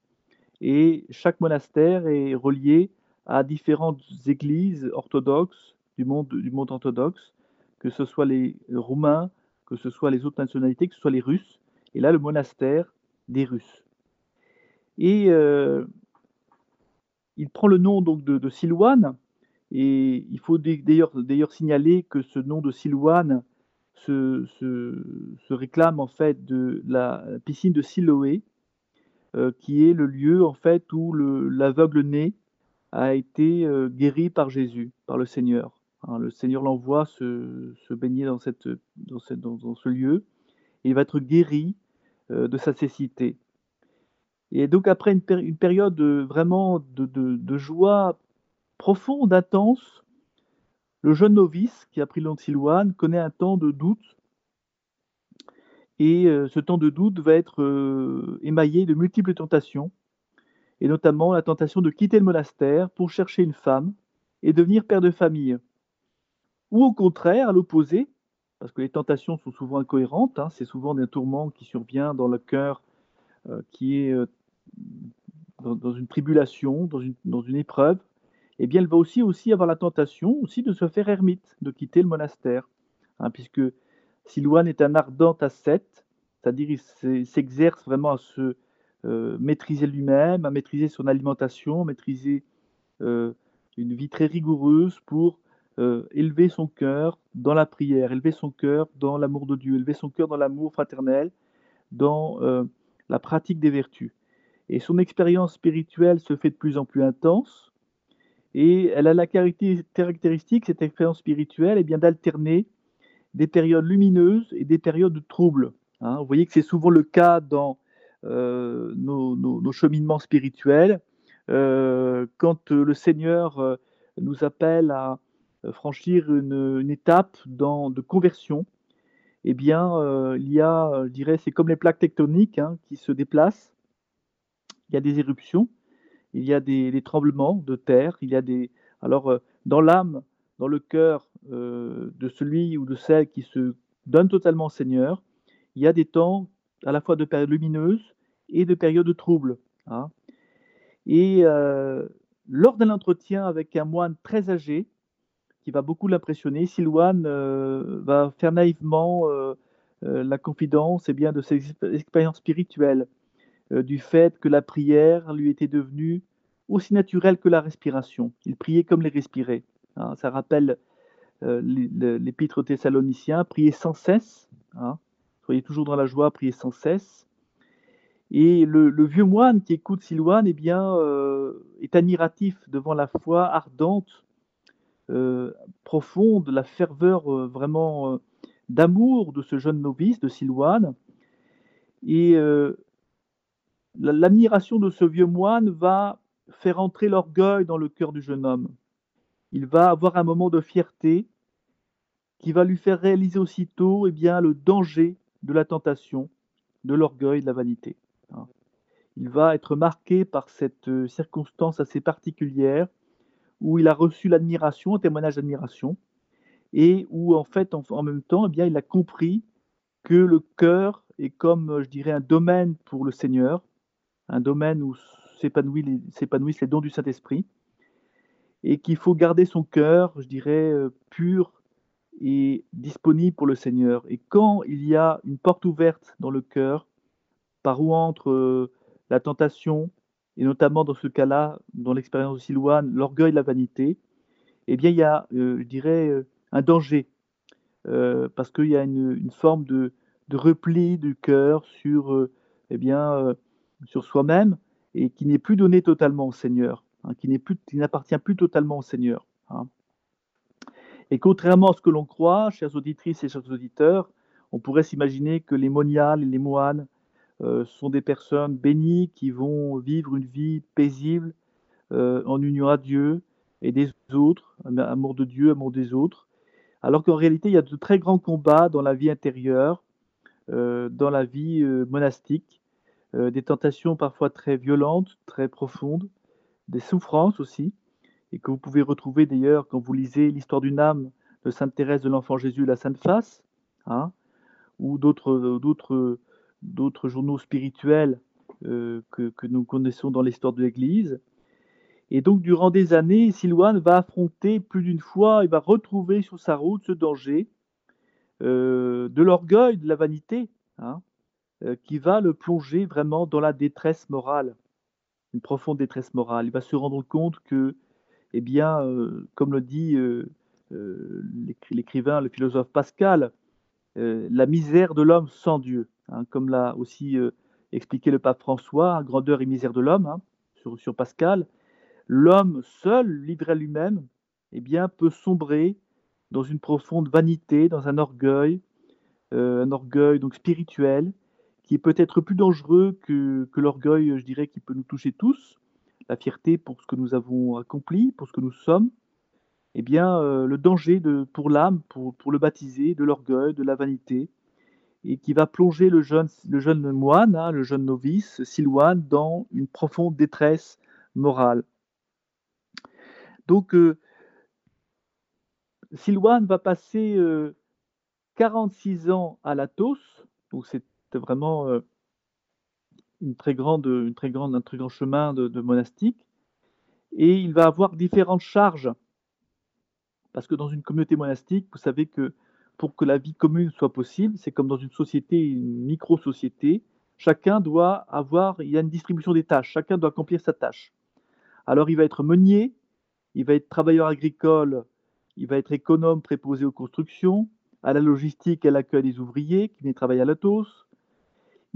et 0.62 1.06
chaque 1.10 1.40
monastère 1.42 2.08
est 2.08 2.34
relié 2.34 2.90
à 3.26 3.44
différentes 3.44 4.02
églises 4.26 4.90
orthodoxes 4.94 5.76
du 5.98 6.06
monde, 6.06 6.30
du 6.30 6.50
monde 6.50 6.72
orthodoxe, 6.72 7.34
que 7.80 7.90
ce 7.90 8.06
soit 8.06 8.26
les 8.26 8.56
Roumains, 8.74 9.30
que 9.66 9.76
ce 9.76 9.90
soit 9.90 10.12
les 10.12 10.26
autres 10.26 10.42
nationalités, 10.42 10.88
que 10.88 10.96
ce 10.96 11.02
soit 11.02 11.12
les 11.12 11.20
Russes, 11.20 11.60
et 11.94 12.00
là 12.00 12.12
le 12.12 12.20
monastère 12.20 12.94
des 13.28 13.44
Russes. 13.44 13.84
Et 14.98 15.26
euh, 15.30 15.86
il 17.36 17.50
prend 17.50 17.68
le 17.68 17.78
nom 17.78 18.02
donc 18.02 18.24
de, 18.24 18.38
de 18.38 18.50
Silouane, 18.50 19.16
et 19.72 20.26
il 20.30 20.40
faut 20.40 20.58
d'ailleurs 20.58 21.52
signaler 21.52 22.04
que 22.04 22.22
ce 22.22 22.40
nom 22.40 22.62
de 22.62 22.72
Silouane 22.72 23.44
se, 23.96 25.54
réclame 25.54 26.00
en 26.00 26.08
fait 26.08 26.46
de 26.46 26.82
la 26.88 27.26
piscine 27.46 27.74
de 27.74 27.82
Siloé, 27.82 28.44
euh, 29.36 29.52
qui 29.60 29.88
est 29.88 29.94
le 29.94 30.06
lieu 30.06 30.46
en 30.46 30.54
fait 30.54 30.92
où 30.94 31.14
l'aveugle 31.14 32.02
né 32.02 32.34
a 32.94 33.14
été 33.14 33.66
euh, 33.66 33.90
guéri 33.90 34.30
par 34.30 34.50
Jésus, 34.50 34.92
par 35.06 35.18
le 35.18 35.26
Seigneur. 35.26 35.78
Hein, 36.04 36.18
le 36.20 36.30
Seigneur 36.30 36.64
l'envoie 36.64 37.06
se, 37.06 37.94
baigner 37.94 38.26
dans, 38.26 38.40
cette, 38.40 38.70
dans, 38.96 39.20
ce 39.20 39.90
lieu 39.90 40.24
et 40.86 40.90
il 40.90 40.96
va 40.96 41.02
être 41.02 41.20
guéri 41.20 41.76
euh, 42.32 42.48
de 42.48 42.58
sa 42.58 42.72
cécité. 42.72 43.38
Et 44.54 44.68
donc 44.68 44.88
après 44.88 45.12
une, 45.12 45.58
période 45.58 46.00
vraiment 46.00 46.80
de 46.80 47.58
joie 47.58 48.18
profonde, 48.78 49.34
intense, 49.34 50.04
le 51.02 51.14
jeune 51.14 51.36
novice 51.36 51.88
qui 51.92 52.02
a 52.02 52.06
pris 52.06 52.24
Silouane 52.40 52.94
connaît 52.94 53.20
un 53.20 53.30
temps 53.30 53.58
de 53.58 53.72
doute. 53.72 54.18
Et 56.00 56.26
euh, 56.26 56.48
ce 56.48 56.60
temps 56.60 56.78
de 56.78 56.90
doute 56.90 57.20
va 57.20 57.34
être 57.34 57.62
euh, 57.64 58.40
émaillé 58.44 58.86
de 58.86 58.94
multiples 58.94 59.34
tentations, 59.34 59.92
et 60.80 60.88
notamment 60.88 61.34
la 61.34 61.42
tentation 61.42 61.82
de 61.82 61.90
quitter 61.90 62.20
le 62.20 62.26
monastère 62.26 62.90
pour 62.92 63.10
chercher 63.10 63.44
une 63.44 63.54
femme 63.54 63.94
et 64.44 64.54
devenir 64.54 64.86
père 64.86 65.02
de 65.02 65.10
famille. 65.10 65.58
Ou 66.70 66.84
au 66.84 66.94
contraire, 66.94 67.50
à 67.50 67.52
l'opposé, 67.52 68.08
parce 68.60 68.72
que 68.72 68.82
les 68.82 68.90
tentations 68.90 69.38
sont 69.38 69.52
souvent 69.52 69.80
incohérentes, 69.80 70.38
hein, 70.38 70.50
c'est 70.52 70.66
souvent 70.66 70.96
un 70.98 71.08
tourment 71.08 71.50
qui 71.50 71.66
survient 71.66 72.14
dans 72.14 72.28
le 72.28 72.38
cœur 72.38 72.82
qui 73.72 73.96
est 73.96 74.14
dans, 75.64 75.94
une 75.94 76.08
tribulation, 76.08 76.90
dans 77.24 77.42
une 77.42 77.56
épreuve, 77.56 77.98
eh 78.60 78.68
bien, 78.68 78.82
elle 78.82 78.88
va 78.88 78.98
aussi, 78.98 79.54
avoir 79.54 79.68
la 79.68 79.76
tentation 79.76 80.36
aussi 80.42 80.64
de 80.64 80.74
se 80.74 80.88
faire 80.88 81.10
ermite, 81.10 81.56
de 81.62 81.72
quitter 81.72 82.02
le 82.02 82.08
monastère. 82.08 82.68
Hein, 83.20 83.30
puisque 83.30 83.62
Silouane 84.26 84.68
est 84.68 84.82
un 84.82 84.96
ardent 84.96 85.38
ascète, 85.42 86.06
c'est-à-dire 86.42 86.78
il 87.04 87.26
s'exerce 87.26 87.84
vraiment 87.86 88.12
à 88.12 88.18
se 88.18 88.56
euh, 89.06 89.38
maîtriser 89.40 89.88
lui-même, 89.88 90.46
à 90.46 90.52
maîtriser 90.52 90.88
son 90.88 91.08
alimentation, 91.08 91.86
maîtriser 91.86 92.44
euh, 93.02 93.34
une 93.78 93.94
vie 93.94 94.10
très 94.10 94.26
rigoureuse 94.26 95.00
pour 95.06 95.40
euh, 95.80 96.08
élever 96.12 96.50
son 96.50 96.68
cœur 96.68 97.20
dans 97.36 97.54
la 97.54 97.66
prière, 97.66 98.12
élever 98.12 98.32
son 98.32 98.50
cœur 98.50 98.88
dans 98.96 99.18
l'amour 99.18 99.46
de 99.46 99.56
Dieu, 99.56 99.76
élever 99.76 99.94
son 99.94 100.10
cœur 100.10 100.28
dans 100.28 100.38
l'amour 100.38 100.74
fraternel, 100.74 101.32
dans 101.92 102.40
la 103.08 103.20
pratique 103.20 103.60
des 103.60 103.70
vertus. 103.70 104.12
Et 104.68 104.80
son 104.80 104.98
expérience 104.98 105.54
spirituelle 105.54 106.20
se 106.20 106.36
fait 106.36 106.50
de 106.50 106.56
plus 106.56 106.78
en 106.78 106.84
plus 106.84 107.04
intense, 107.04 107.67
et 108.60 108.88
elle 108.88 109.06
a 109.06 109.14
la 109.14 109.28
caractéristique, 109.28 110.66
cette 110.66 110.82
expérience 110.82 111.20
spirituelle, 111.20 111.78
eh 111.78 111.84
d'alterner 111.84 112.66
des 113.36 113.46
périodes 113.46 113.86
lumineuses 113.86 114.52
et 114.52 114.66
des 114.66 114.80
périodes 114.80 115.14
de 115.14 115.20
troubles. 115.20 115.74
Hein. 116.02 116.18
Vous 116.18 116.26
voyez 116.26 116.48
que 116.48 116.54
c'est 116.54 116.64
souvent 116.64 116.90
le 116.90 117.04
cas 117.04 117.40
dans 117.40 117.78
euh, 118.26 118.96
nos, 118.96 119.72
cheminements 119.72 120.18
spirituels. 120.18 121.02
Euh, 121.52 122.26
quand 122.38 122.72
le 122.72 122.96
Seigneur 122.96 123.60
euh, 123.60 123.76
nous 124.20 124.44
appelle 124.44 124.90
à 124.90 125.20
franchir 125.72 126.34
une, 126.34 126.90
étape 126.90 127.38
de 127.46 128.02
conversion, 128.02 128.66
eh 129.44 129.54
bien, 129.54 130.36
il 130.36 130.52
y 130.52 130.62
a, 130.62 131.04
je 131.06 131.12
dirais, 131.12 131.38
c'est 131.38 131.52
comme 131.52 131.70
les 131.70 131.76
plaques 131.76 132.00
tectoniques 132.00 132.58
hein, 132.58 132.80
qui 132.88 132.96
se 132.96 133.12
déplacent. 133.12 133.72
Il 134.90 134.96
y 134.96 134.98
a 134.98 135.02
des 135.02 135.20
éruptions, 135.20 135.70
il 136.38 136.46
y 136.46 136.54
a 136.54 136.60
des, 136.60 137.02
tremblements 137.02 137.62
de 137.66 137.76
terre, 137.76 138.18
il 138.22 138.30
y 138.30 138.36
a 138.36 138.42
des. 138.42 138.72
Alors, 139.02 139.40
dans 139.66 139.82
l'âme, 139.82 140.22
dans 140.60 140.68
le 140.68 140.80
cœur 140.80 141.28
de 141.50 142.30
celui 142.30 142.78
ou 142.78 142.86
de 142.86 142.96
celle 142.96 143.30
qui 143.30 143.44
se 143.44 143.76
donne 144.06 144.28
totalement 144.28 144.66
au 144.66 144.70
Seigneur, 144.70 145.22
il 145.76 145.84
y 145.84 145.88
a 145.88 145.94
des 145.94 146.06
temps 146.06 146.50
à 146.86 146.92
la 146.92 147.02
fois 147.02 147.16
de 147.16 147.26
périodes 147.26 147.50
lumineuses 147.50 148.16
et 148.50 148.66
de 148.66 148.74
périodes 148.74 149.08
de 149.08 149.14
troubles. 149.14 149.58
Hein. 149.88 150.10
Et 151.06 151.42
euh, 151.44 152.08
lors 152.50 152.78
d'un 152.78 152.90
entretien 152.90 153.46
avec 153.46 153.76
un 153.76 153.86
moine 153.86 154.16
très 154.24 154.50
âgé, 154.50 154.88
qui 155.64 155.72
va 155.72 155.82
beaucoup 155.82 156.08
l'impressionner, 156.08 156.66
Silouane 156.66 157.26
euh, 157.26 158.00
va 158.04 158.34
faire 158.38 158.52
naïvement 158.54 159.30
euh, 159.30 159.56
la 160.02 160.38
confidence 160.38 161.10
eh 161.10 161.14
bien, 161.14 161.34
de 161.34 161.42
ses 161.42 161.74
expériences 161.94 162.38
spirituelles, 162.38 163.08
du 163.72 164.00
fait 164.00 164.40
que 164.40 164.48
la 164.48 164.62
prière 164.62 165.34
lui 165.34 165.50
était 165.50 165.68
devenue 165.68 166.24
aussi 166.70 166.94
naturelle 166.94 167.38
que 167.38 167.50
la 167.50 167.62
respiration. 167.62 168.32
Il 168.46 168.56
priait 168.56 168.84
comme 168.84 169.02
les 169.02 169.10
respirait. 169.10 169.64
Hein. 169.96 170.16
Ça 170.16 170.30
rappelle 170.30 170.78
l'épître 171.42 172.60
aux 172.60 172.64
Thessaloniciens, 172.64 173.44
prier 173.44 173.72
sans 173.72 173.94
cesse. 173.94 174.50
Hein. 174.76 174.98
Soyez 175.46 175.62
toujours 175.62 175.86
dans 175.86 175.96
la 175.96 176.06
joie, 176.06 176.32
priez 176.32 176.52
sans 176.52 176.72
cesse. 176.72 177.28
Et 178.32 178.66
le, 178.66 179.06
vieux 179.06 179.24
moine 179.24 179.62
qui 179.62 179.74
écoute 179.74 180.04
Silouane 180.04 180.48
eh 180.48 180.54
bien, 180.54 180.96
euh, 180.98 181.66
est 181.80 181.96
admiratif 181.96 182.58
devant 182.68 182.94
la 182.94 183.08
foi 183.08 183.46
ardente, 183.46 184.26
euh, 185.10 185.54
profonde, 185.86 186.50
la 186.50 186.64
ferveur 186.64 187.34
euh, 187.34 187.48
vraiment 187.48 188.20
d'amour 188.68 189.32
de 189.32 189.42
ce 189.42 189.58
jeune 189.58 189.82
novice, 189.82 190.20
de 190.20 190.28
Silouane. 190.28 190.94
Et 192.06 192.36
l'admiration 194.00 194.80
de 194.80 194.90
ce 194.90 195.06
vieux 195.06 195.26
moine 195.26 195.70
va 195.70 196.20
faire 196.50 196.80
entrer 196.80 197.10
l'orgueil 197.10 197.66
dans 197.66 197.78
le 197.78 197.90
cœur 197.90 198.12
du 198.12 198.22
jeune 198.22 198.46
homme. 198.46 198.70
Il 199.52 199.66
va 199.66 199.90
avoir 199.90 200.18
un 200.18 200.24
moment 200.24 200.50
de 200.50 200.62
fierté 200.62 201.28
qui 202.40 202.52
va 202.52 202.64
lui 202.64 202.78
faire 202.78 203.00
réaliser 203.00 203.40
aussitôt 203.40 204.08
eh 204.08 204.12
bien, 204.12 204.42
le 204.42 204.54
danger 204.54 205.18
de 205.44 205.54
la 205.54 205.66
tentation, 205.66 206.30
de 206.84 206.94
l'orgueil, 206.94 207.42
de 207.42 207.46
la 207.46 207.54
vanité. 207.54 207.98
Hein. 208.34 208.48
Il 209.16 209.30
va 209.30 209.56
être 209.56 209.76
marqué 209.76 210.26
par 210.26 210.50
cette 210.50 210.88
euh, 210.88 211.08
circonstance 211.08 211.80
assez 211.80 212.02
particulière 212.02 212.88
où 213.60 213.80
il 213.80 213.88
a 213.88 213.94
reçu 213.94 214.28
l'admiration, 214.28 214.96
un 214.96 215.00
témoignage 215.00 215.38
d'admiration, 215.38 215.98
et 216.74 217.08
où 217.10 217.36
en 217.36 217.44
fait, 217.44 217.74
en, 217.74 218.04
même 218.04 218.22
temps, 218.22 218.46
eh 218.46 218.50
bien, 218.50 218.68
il 218.68 218.78
a 218.78 218.84
compris 218.84 219.44
que 220.04 220.14
le 220.14 220.40
cœur 220.40 221.04
est 221.18 221.32
comme, 221.32 221.82
je 221.82 221.90
dirais, 221.90 222.12
un 222.12 222.20
domaine 222.20 222.76
pour 222.86 223.04
le 223.04 223.12
Seigneur, 223.12 223.64
un 224.30 224.40
domaine 224.40 224.82
où 224.82 224.96
s'épanouissent 225.40 226.62
les 226.62 226.68
dons 226.68 226.82
du 226.82 226.90
Saint-Esprit, 226.90 227.46
et 228.64 228.80
qu'il 228.80 228.98
faut 228.98 229.16
garder 229.16 229.46
son 229.46 229.64
cœur, 229.64 230.14
je 230.20 230.28
dirais, 230.28 230.72
euh, 230.72 230.90
pur 231.10 231.54
est 232.20 232.66
disponible 232.74 233.36
pour 233.36 233.48
le 233.48 233.56
Seigneur. 233.56 234.04
Et 234.10 234.18
quand 234.30 234.64
il 234.64 234.84
y 234.86 234.96
a 234.96 235.22
une 235.24 235.38
porte 235.38 235.66
ouverte 235.66 236.16
dans 236.20 236.32
le 236.32 236.42
cœur, 236.42 236.88
par 237.62 237.82
où 237.82 237.94
entre 237.94 238.32
euh, 238.32 238.72
la 239.10 239.20
tentation, 239.20 239.92
et 240.38 240.44
notamment 240.44 240.84
dans 240.84 240.96
ce 240.96 241.08
cas-là, 241.08 241.60
dans 241.74 241.94
l'expérience 241.94 242.36
de 242.36 242.42
Silouane, 242.42 242.92
l'orgueil, 242.92 243.32
la 243.32 243.42
vanité, 243.44 243.98
eh 244.68 244.76
bien, 244.76 244.90
il 244.90 244.96
y 244.96 245.04
a, 245.04 245.28
euh, 245.34 245.60
je 245.60 245.64
dirais, 245.64 246.26
un 246.52 246.62
danger, 246.62 247.08
parce 248.36 248.52
qu'il 248.52 248.68
y 248.68 248.76
a 248.76 248.84
une, 248.84 249.32
forme 249.32 249.64
de, 249.64 249.94
repli 250.34 250.98
du 250.98 251.16
cœur 251.16 251.64
sur, 251.64 252.28
eh 252.70 252.78
bien, 252.78 253.34
sur 253.86 254.04
soi-même, 254.04 254.58
et 254.96 255.10
qui 255.10 255.26
n'est 255.26 255.38
plus 255.38 255.56
donné 255.56 255.82
totalement 255.82 256.28
au 256.28 256.32
Seigneur, 256.32 256.84
hein, 257.04 257.14
qui 257.16 257.30
n'appartient 257.74 258.18
plus 258.18 258.36
totalement 258.36 258.80
au 258.80 258.82
Seigneur. 258.82 259.26
Hein. 259.50 259.68
Et 261.12 261.20
contrairement 261.20 261.70
à 261.70 261.74
ce 261.74 261.82
que 261.82 261.90
l'on 261.90 262.06
croit, 262.06 262.50
chères 262.50 262.76
auditrices 262.76 263.24
et 263.24 263.30
chers 263.30 263.50
auditeurs, 263.50 264.10
on 264.52 264.60
pourrait 264.60 264.84
s'imaginer 264.84 265.40
que 265.40 265.56
les 265.56 265.70
moniales 265.70 266.24
et 266.24 266.26
les 266.26 266.38
moines 266.38 266.88
euh, 267.42 267.66
sont 267.66 267.90
des 267.90 268.02
personnes 268.02 268.56
bénies 268.58 269.12
qui 269.14 269.30
vont 269.30 269.78
vivre 269.78 270.16
une 270.16 270.26
vie 270.26 270.62
paisible 270.76 271.34
euh, 271.92 272.24
en 272.26 272.42
union 272.42 272.68
à 272.68 272.78
Dieu 272.78 273.22
et 273.62 273.72
des 273.72 273.92
autres, 274.12 274.58
amour 274.66 275.16
de 275.16 275.24
Dieu, 275.24 275.52
amour 275.52 275.72
des 275.72 275.94
autres, 275.94 276.28
alors 276.82 277.04
qu'en 277.04 277.16
réalité, 277.16 277.50
il 277.50 277.54
y 277.54 277.58
a 277.58 277.62
de 277.62 277.76
très 277.76 278.00
grands 278.00 278.20
combats 278.20 278.70
dans 278.70 278.82
la 278.82 278.94
vie 278.94 279.10
intérieure, 279.10 279.84
euh, 280.50 280.90
dans 280.90 281.10
la 281.10 281.26
vie 281.26 281.64
monastique, 281.90 282.62
des 283.14 283.42
tentations 283.42 283.96
parfois 283.96 284.30
très 284.30 284.58
violentes, 284.58 285.18
très 285.26 285.48
profondes, 285.48 286.10
des 286.68 286.80
souffrances 286.80 287.40
aussi 287.40 287.74
et 288.32 288.40
que 288.40 288.52
vous 288.52 288.58
pouvez 288.58 288.82
retrouver 288.82 289.26
d'ailleurs 289.26 289.68
quand 289.68 289.80
vous 289.80 289.94
lisez 289.94 290.32
l'histoire 290.32 290.62
d'une 290.62 290.80
âme 290.80 291.12
de 291.46 291.52
Sainte 291.52 291.76
Thérèse 291.76 292.02
de 292.02 292.10
l'Enfant 292.10 292.38
Jésus, 292.38 292.66
la 292.66 292.76
Sainte 292.76 292.98
Face, 292.98 293.44
hein, 293.86 294.12
ou 294.80 294.98
d'autres, 294.98 296.20
journaux 297.06 297.38
spirituels 297.38 298.20
euh, 298.66 299.02
que, 299.12 299.32
nous 299.48 299.64
connaissons 299.64 300.12
dans 300.12 300.22
l'histoire 300.22 300.54
de 300.54 300.62
l'Église. 300.62 301.20
Et 302.10 302.22
donc, 302.22 302.42
durant 302.42 302.70
des 302.70 302.94
années, 302.94 303.32
Silouane 303.32 303.80
va 303.80 303.98
affronter 303.98 304.60
plus 304.60 304.82
d'une 304.82 305.00
fois, 305.00 305.42
il 305.44 305.50
va 305.50 305.60
retrouver 305.60 306.22
sur 306.22 306.40
sa 306.40 306.56
route 306.56 306.84
ce 306.86 306.94
danger 306.94 307.50
euh, 308.42 309.10
de 309.10 309.22
l'orgueil, 309.22 309.78
de 309.78 309.88
la 309.88 309.96
vanité, 309.96 310.50
hein, 310.78 311.02
euh, 311.02 311.07
qui 311.84 311.98
va 311.98 312.22
le 312.22 312.34
plonger 312.34 312.86
vraiment 312.86 313.26
dans 313.26 313.40
la 313.40 313.54
détresse 313.54 314.10
morale, 314.10 314.56
une 315.34 315.42
profonde 315.42 315.78
détresse 315.78 316.14
morale. 316.14 316.46
Il 316.46 316.52
va 316.52 316.62
se 316.62 316.76
rendre 316.76 317.02
compte 317.02 317.40
que 317.40 317.76
eh 318.34 318.42
bien, 318.42 318.82
euh, 318.82 319.28
comme 319.36 319.54
le 319.54 319.62
dit 319.62 319.96
euh, 319.96 320.30
euh, 320.72 321.24
l'écrivain, 321.72 322.22
le 322.22 322.30
philosophe 322.30 322.70
Pascal, 322.70 323.32
la 323.96 324.46
misère 324.46 324.94
de 324.94 325.02
l'homme 325.02 325.28
sans 325.28 325.58
Dieu, 325.58 325.90
hein, 326.10 326.24
comme 326.30 326.50
l'a 326.50 326.76
aussi 326.76 327.18
expliqué 327.72 328.12
le 328.12 328.20
pape 328.20 328.40
François, 328.40 329.02
grandeur 329.02 329.42
et 329.42 329.48
misère 329.48 329.74
de 329.74 329.82
l'homme, 329.82 330.06
hein, 330.06 330.22
sur, 330.78 330.94
Pascal, 330.94 331.48
l'homme 332.06 332.62
seul, 332.64 333.24
livré 333.24 333.54
à 333.54 333.56
lui-même, 333.56 334.06
eh 334.52 334.62
bien, 334.62 334.88
peut 334.88 335.10
sombrer 335.10 335.78
dans 336.30 336.44
une 336.44 336.60
profonde 336.60 337.10
vanité, 337.10 337.70
dans 337.70 337.88
un 337.88 337.98
orgueil, 337.98 338.62
un 339.32 339.72
orgueil 339.72 340.20
donc 340.20 340.36
spirituel, 340.36 341.12
qui 341.68 341.78
peut 341.78 341.94
être 341.98 342.22
plus 342.22 342.36
dangereux 342.36 342.98
que, 343.04 343.48
l'orgueil, 343.58 344.18
je 344.18 344.24
dirais, 344.24 344.48
qui 344.48 344.62
peut 344.62 344.74
nous 344.74 344.84
toucher 344.84 345.12
tous, 345.12 345.60
la 346.08 346.16
fierté 346.16 346.58
pour 346.58 346.82
ce 346.82 346.88
que 346.88 346.96
nous 346.96 347.14
avons 347.14 347.58
accompli, 347.58 348.14
pour 348.14 348.28
ce 348.28 348.32
que 348.32 348.40
nous 348.40 348.54
sommes, 348.54 348.90
eh 349.76 349.82
bien, 349.82 350.18
euh, 350.18 350.46
le 350.46 350.58
danger 350.58 351.02
pour 351.34 351.50
l'âme, 351.50 351.82
pour, 351.90 352.32
le 352.32 352.40
baptiser, 352.40 352.96
de 352.96 353.04
l'orgueil, 353.04 353.54
de 353.54 353.64
la 353.64 353.76
vanité, 353.76 354.30
et 355.04 355.18
qui 355.18 355.34
va 355.34 355.46
plonger 355.46 355.90
le 355.90 356.02
jeune, 356.02 356.30
le 356.50 356.60
jeune 356.62 356.90
moine, 356.94 357.36
hein, 357.36 357.52
le 357.52 357.64
jeune 357.64 357.84
novice, 357.84 358.42
Silouane, 358.44 359.06
dans 359.06 359.46
une 359.52 359.68
profonde 359.68 360.16
détresse 360.16 360.80
morale. 361.16 361.66
Donc, 363.46 363.76
euh, 363.76 363.98
Silouane 365.92 366.46
va 366.46 366.60
passer 366.60 367.20
46 368.36 369.10
euh, 369.10 369.12
ans 369.12 369.40
à 369.44 369.54
Latos, 369.54 370.00
donc 370.52 370.66
c'est 370.66 370.84
vraiment 371.16 371.82
une 373.22 373.36
très 373.36 373.56
grande, 373.56 373.86
une 373.86 374.14
très 374.14 374.30
grande, 374.30 374.56
un 374.56 374.62
très 374.62 374.78
grand 374.78 374.90
chemin 374.90 375.34
de, 375.34 375.62
monastique. 375.62 376.18
Et 377.14 377.40
il 377.40 377.54
va 377.54 377.66
avoir 377.66 377.96
différentes 377.96 378.42
charges. 378.42 378.92
Parce 380.34 380.46
que 380.46 380.56
dans 380.56 380.68
une 380.68 380.84
communauté 380.84 381.16
monastique, 381.16 381.68
vous 381.72 381.80
savez 381.80 382.06
que 382.06 382.34
pour 382.78 382.96
que 382.96 383.06
la 383.06 383.18
vie 383.18 383.34
commune 383.34 383.72
soit 383.72 383.92
possible, 383.92 384.38
c'est 384.38 384.52
comme 384.52 384.68
dans 384.68 384.78
une 384.78 384.92
société, 384.92 385.40
une 385.40 385.86
micro-société, 385.86 386.84
chacun 387.18 387.60
doit 387.60 388.06
avoir, 388.10 388.62
il 388.62 388.70
y 388.70 388.78
a 388.78 388.82
une 388.82 388.90
distribution 388.90 389.34
des 389.34 389.44
tâches, 389.44 389.72
chacun 389.72 389.98
doit 389.98 390.10
accomplir 390.10 390.40
sa 390.42 390.54
tâche. 390.54 390.94
Alors 391.66 391.90
il 391.90 391.98
va 391.98 392.04
être 392.04 392.22
meunier, 392.22 392.76
il 393.34 393.46
va 393.46 393.56
être 393.56 393.68
travailleur 393.68 394.08
agricole, 394.08 394.86
il 395.38 395.48
va 395.48 395.58
être 395.58 395.72
économe 395.72 396.22
préposé 396.22 396.66
aux 396.66 396.72
constructions, 396.72 397.50
à 397.82 397.94
la 397.94 398.00
logistique 398.00 398.66
à 398.66 398.72
l'accueil 398.72 399.04
des 399.04 399.20
ouvriers 399.20 399.70
qui 399.70 399.84
viennent 399.84 399.94
travailler 399.94 400.22
à 400.22 400.26
l'Atos. 400.26 400.87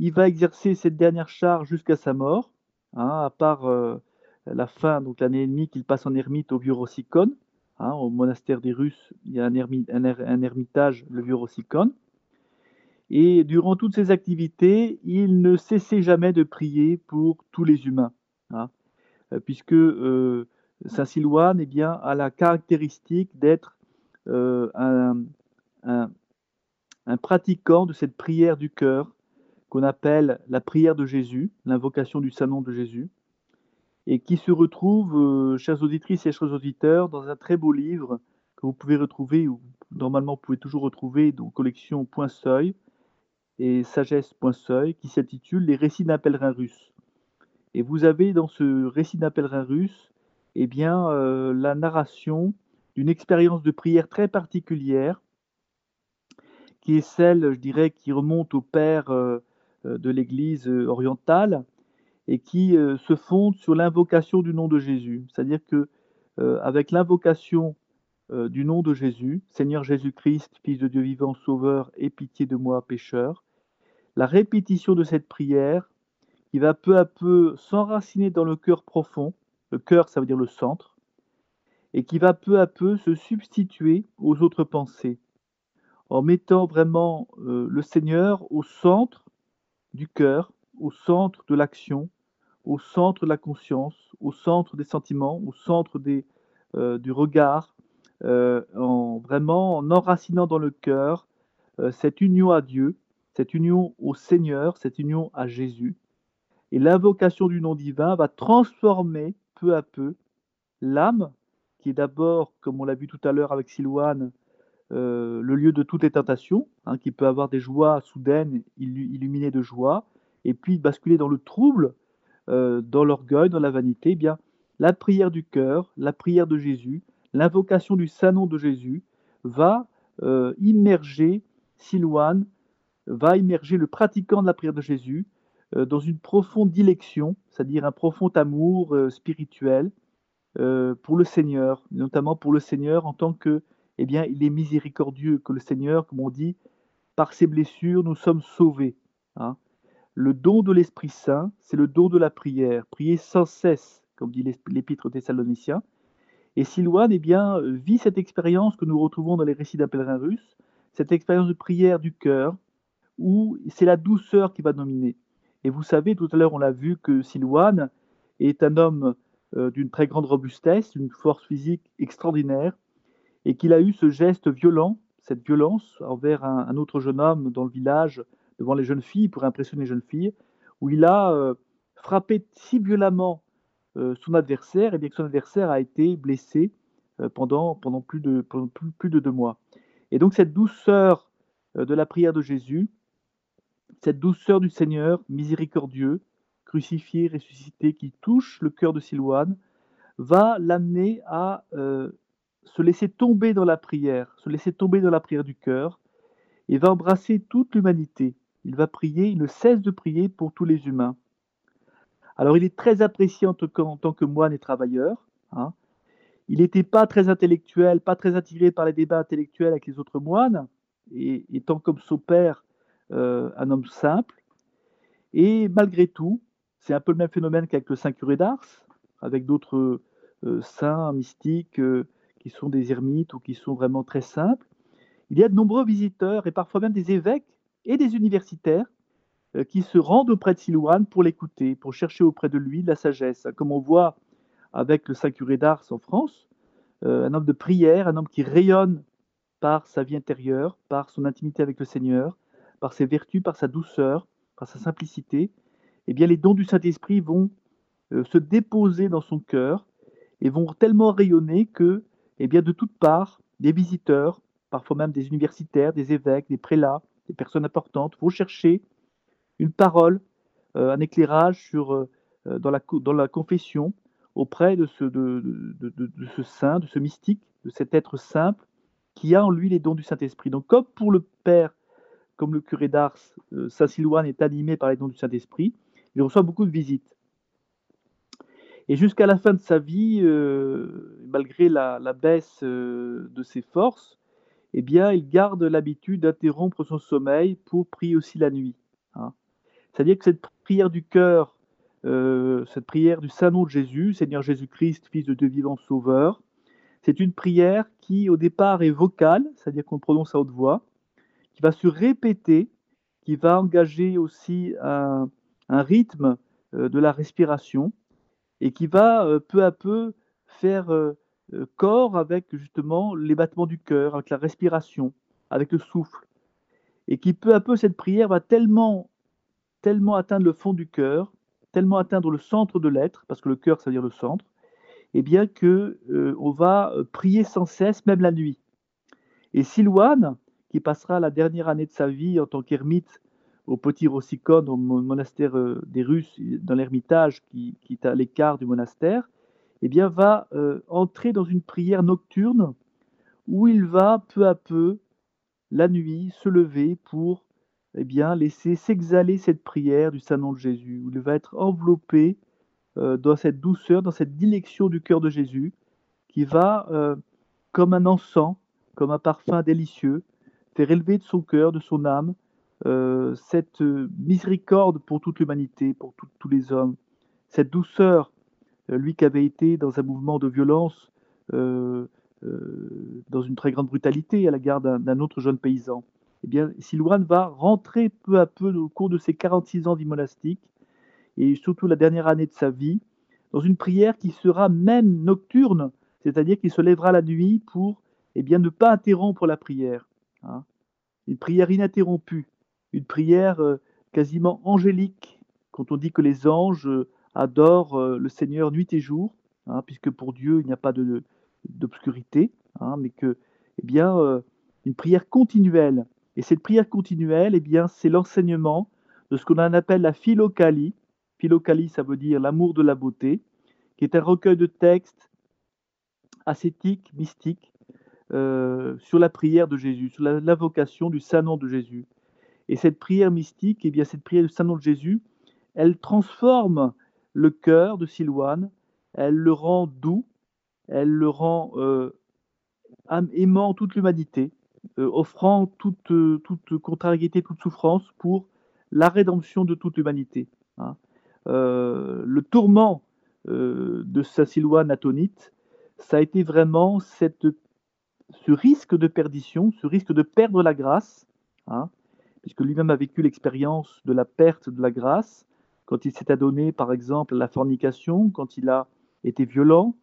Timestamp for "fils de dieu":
70.63-71.01, 305.09-305.47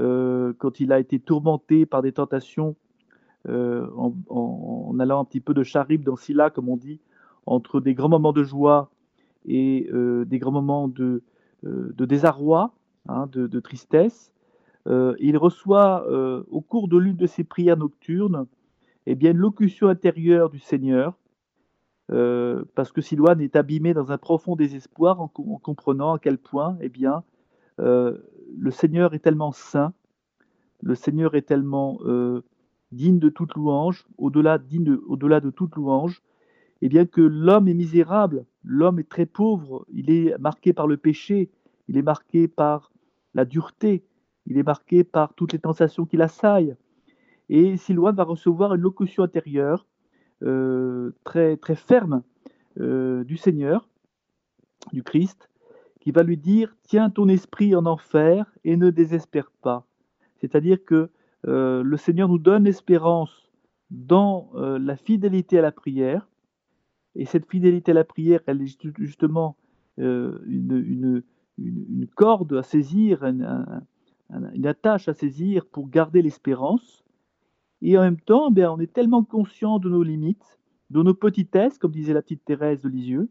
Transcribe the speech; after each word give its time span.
euh, 0.00 0.52
quand 0.58 0.80
il 0.80 0.92
a 0.92 0.98
été 0.98 1.18
tourmenté 1.18 1.84
par 1.84 2.00
des 2.00 2.12
tentations 2.12 2.76
euh, 3.48 3.88
en, 3.96 4.98
allant 5.00 5.20
un 5.20 5.24
petit 5.24 5.40
peu 5.40 5.52
de 5.52 5.62
charib 5.62 6.04
dans 6.04 6.16
Silla, 6.16 6.50
comme 6.50 6.68
on 6.68 6.76
dit, 6.76 7.00
entre 7.44 7.80
des 7.80 7.92
grands 7.94 8.08
moments 8.08 8.32
de 8.32 8.44
joie 8.44 8.90
et 9.44 9.88
euh, 9.92 10.24
des 10.24 10.38
grands 10.38 10.52
moments 10.52 10.88
de, 10.88 11.22
désarroi, 11.62 12.72
hein, 13.08 13.26
de, 13.30 13.60
tristesse. 13.60 14.32
il 14.86 15.36
reçoit 15.36 16.06
au 16.50 16.60
cours 16.60 16.88
de 16.88 16.98
l'une 16.98 17.16
de 17.16 17.26
ses 17.26 17.44
prières 17.44 17.76
nocturnes 17.76 18.46
eh 19.06 19.16
bien, 19.16 19.32
une 19.32 19.38
locution 19.38 19.88
intérieure 19.88 20.50
du 20.50 20.60
Seigneur 20.60 21.14
euh, 22.10 22.64
parce 22.74 22.92
que 22.92 23.00
Silouane 23.00 23.40
est 23.40 23.56
abîmé 23.56 23.94
dans 23.94 24.10
un 24.10 24.18
profond 24.18 24.56
désespoir 24.56 25.20
en, 25.20 25.28
comprenant 25.28 26.14
à 26.14 26.18
quel 26.18 26.38
point 26.38 26.76
eh 26.80 26.88
bien, 26.88 27.22
euh, 27.80 28.18
le 28.56 28.70
Seigneur 28.70 29.14
est 29.14 29.20
tellement 29.20 29.52
saint, 29.52 29.94
le 30.82 30.94
Seigneur 30.94 31.34
est 31.34 31.42
tellement 31.42 32.00
euh, 32.04 32.42
digne 32.90 33.18
de 33.18 33.28
toute 33.28 33.54
louange, 33.54 34.06
au-delà 34.18 34.58
au 35.06 35.16
de 35.16 35.50
toute 35.50 35.76
louange, 35.76 36.22
eh 36.82 36.88
bien 36.88 37.06
que 37.06 37.20
l'homme 37.20 37.68
est 37.68 37.74
misérable, 37.74 38.44
l'homme 38.64 38.98
est 38.98 39.08
très 39.08 39.26
pauvre, 39.26 39.86
il 39.92 40.10
est 40.10 40.36
marqué 40.38 40.72
par 40.72 40.88
le 40.88 40.96
péché, 40.96 41.50
il 41.88 41.96
est 41.96 42.02
marqué 42.02 42.48
par 42.48 42.90
la 43.34 43.44
dureté, 43.44 44.04
il 44.46 44.58
est 44.58 44.64
marqué 44.64 45.04
par 45.04 45.34
toutes 45.34 45.52
les 45.52 45.60
tentations 45.60 46.04
qui 46.04 46.16
l'assaillent. 46.16 46.74
Et 47.48 47.76
Silouane 47.76 48.16
va 48.16 48.24
recevoir 48.24 48.74
une 48.74 48.80
locution 48.80 49.22
intérieure 49.22 49.86
très, 51.24 51.56
très 51.56 51.76
ferme 51.76 52.22
euh, 52.80 53.22
du 53.24 53.36
Seigneur, 53.36 53.86
du 54.94 55.02
Christ, 55.02 55.50
qui 56.00 56.10
va 56.10 56.22
lui 56.22 56.38
dire 56.38 56.74
Tiens 56.84 57.10
ton 57.10 57.28
esprit 57.28 57.74
en 57.74 57.84
enfer 57.84 58.50
et 58.64 58.76
ne 58.76 58.88
désespère 58.88 59.50
pas. 59.60 59.84
C'est-à-dire 60.40 60.82
que 60.82 61.10
euh, 61.46 61.82
le 61.82 61.96
Seigneur 61.98 62.28
nous 62.28 62.38
donne 62.38 62.66
espérance 62.66 63.50
dans 63.90 64.50
la 64.54 64.96
fidélité 64.96 65.58
à 65.58 65.62
la 65.62 65.70
prière. 65.70 66.26
Et 67.14 67.26
cette 67.26 67.46
fidélité 67.50 67.90
à 67.90 67.94
la 67.94 68.04
prière, 68.04 68.40
elle 68.46 68.62
est 68.62 68.78
justement 68.98 69.54
une, 69.98 71.22
corde 72.14 72.54
à 72.54 72.62
saisir, 72.62 73.22
une, 73.22 73.84
attache 74.64 75.08
à 75.08 75.12
saisir 75.12 75.66
pour 75.66 75.90
garder 75.90 76.22
l'espérance. 76.22 77.01
Et 77.82 77.98
en 77.98 78.02
même 78.02 78.20
temps, 78.20 78.52
ben, 78.52 78.68
on 78.68 78.78
est 78.78 78.92
tellement 78.92 79.24
conscient 79.24 79.80
de 79.80 79.90
nos 79.90 80.04
limites, 80.04 80.60
de 80.90 81.02
nos 81.02 81.14
petitesses, 81.14 81.78
comme 81.78 81.90
disait 81.90 82.14
la 82.14 82.22
petite 82.22 82.44
Thérèse 82.44 82.82
de 82.82 82.88
Lisieux, 82.88 83.28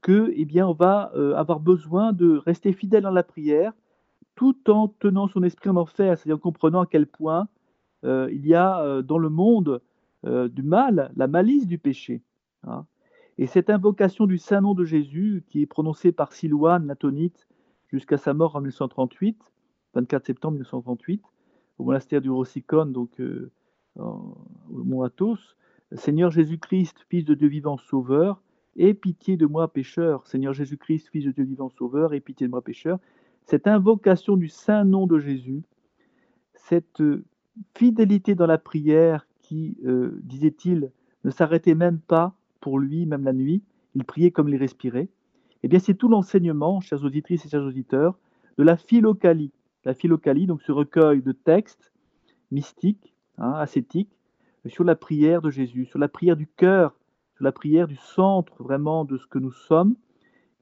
que, 0.00 0.32
eh 0.34 0.44
bien, 0.44 0.66
on 0.68 0.72
va 0.72 1.10
euh, 1.16 1.34
avoir 1.34 1.58
besoin 1.58 2.12
de 2.12 2.36
rester 2.36 2.72
fidèle 2.72 3.02
dans 3.02 3.10
la 3.10 3.24
prière, 3.24 3.72
tout 4.36 4.70
en 4.70 4.88
tenant 4.88 5.26
son 5.26 5.42
esprit 5.42 5.70
en 5.70 5.76
enfer, 5.76 6.16
c'est-à-dire 6.16 6.36
en 6.36 6.38
comprenant 6.38 6.82
à 6.82 6.86
quel 6.86 7.06
point 7.06 7.48
euh, 8.04 8.28
il 8.32 8.46
y 8.46 8.54
a 8.54 8.80
euh, 8.80 9.02
dans 9.02 9.18
le 9.18 9.28
monde 9.28 9.82
du 10.22 10.62
mal, 10.62 11.10
la 11.16 11.26
malice 11.28 11.66
du 11.66 11.78
péché. 11.78 12.20
Hein. 12.64 12.84
Et 13.38 13.46
cette 13.46 13.70
invocation 13.70 14.26
du 14.26 14.36
saint 14.36 14.60
nom 14.60 14.74
de 14.74 14.84
Jésus, 14.84 15.42
qui 15.46 15.62
est 15.62 15.66
prononcée 15.66 16.12
par 16.12 16.34
Silouane, 16.34 16.86
l'atonite, 16.86 17.48
jusqu'à 17.88 18.18
sa 18.18 18.34
mort 18.34 18.54
en 18.54 18.60
1938, 18.60 19.38
24 19.94 20.26
septembre 20.26 20.52
1938, 20.56 21.22
au 21.78 21.84
monastère 21.84 22.20
du 22.20 22.28
Rossicone, 22.28 22.92
donc 22.92 23.18
euh, 23.98 24.02
Mont 24.70 25.02
Athos, 25.02 25.38
Seigneur 25.92 26.30
Jésus-Christ, 26.30 27.06
Fils 27.08 27.24
de 27.24 27.34
Dieu 27.34 27.48
vivant, 27.48 27.76
Sauveur, 27.76 28.40
aie 28.76 28.94
pitié 28.94 29.36
de 29.36 29.46
moi 29.46 29.72
pécheur. 29.72 30.26
Seigneur 30.26 30.52
Jésus-Christ, 30.52 31.08
Fils 31.10 31.24
de 31.24 31.32
Dieu 31.32 31.44
vivant, 31.44 31.70
Sauveur, 31.70 32.14
aie 32.14 32.20
pitié 32.20 32.46
de 32.46 32.50
moi 32.50 32.62
pécheur. 32.62 32.98
Cette 33.46 33.66
invocation 33.66 34.36
du 34.36 34.48
saint 34.48 34.84
nom 34.84 35.06
de 35.06 35.18
Jésus, 35.18 35.62
cette 36.54 37.02
fidélité 37.74 38.34
dans 38.34 38.46
la 38.46 38.58
prière 38.58 39.26
qui, 39.40 39.76
euh, 39.84 40.20
disait-il, 40.22 40.92
ne 41.24 41.30
s'arrêtait 41.30 41.74
même 41.74 41.98
pas 41.98 42.34
pour 42.60 42.78
lui, 42.78 43.06
même 43.06 43.24
la 43.24 43.32
nuit, 43.32 43.62
il 43.94 44.04
priait 44.04 44.30
comme 44.30 44.48
il 44.48 44.56
respirait, 44.56 45.08
eh 45.62 45.68
bien 45.68 45.78
c'est 45.78 45.94
tout 45.94 46.08
l'enseignement, 46.08 46.80
chers 46.80 47.04
auditrices 47.04 47.44
et 47.44 47.48
chers 47.48 47.64
auditeurs, 47.64 48.18
de 48.58 48.62
la 48.62 48.76
philocalie. 48.76 49.52
La 49.84 49.94
philocalie, 49.94 50.46
donc 50.46 50.62
ce 50.62 50.72
recueil 50.72 51.22
de 51.22 51.32
textes 51.32 51.92
mystiques, 52.50 53.09
hein, 53.40 53.52
ascétiques, 53.52 54.16
sur 54.66 54.84
la 54.84 54.94
prière 54.94 55.42
de 55.42 55.50
Jésus, 55.50 55.86
sur 55.86 55.98
la 55.98 56.08
prière 56.08 56.36
du 56.36 56.46
cœur, 56.46 56.94
sur 57.34 57.44
la 57.44 57.52
prière 57.52 57.86
du 57.88 57.96
centre 57.96 58.62
vraiment 58.62 59.04
de 59.04 59.16
ce 59.16 59.26
que 59.26 59.38
nous 59.38 59.52
sommes, 59.52 59.96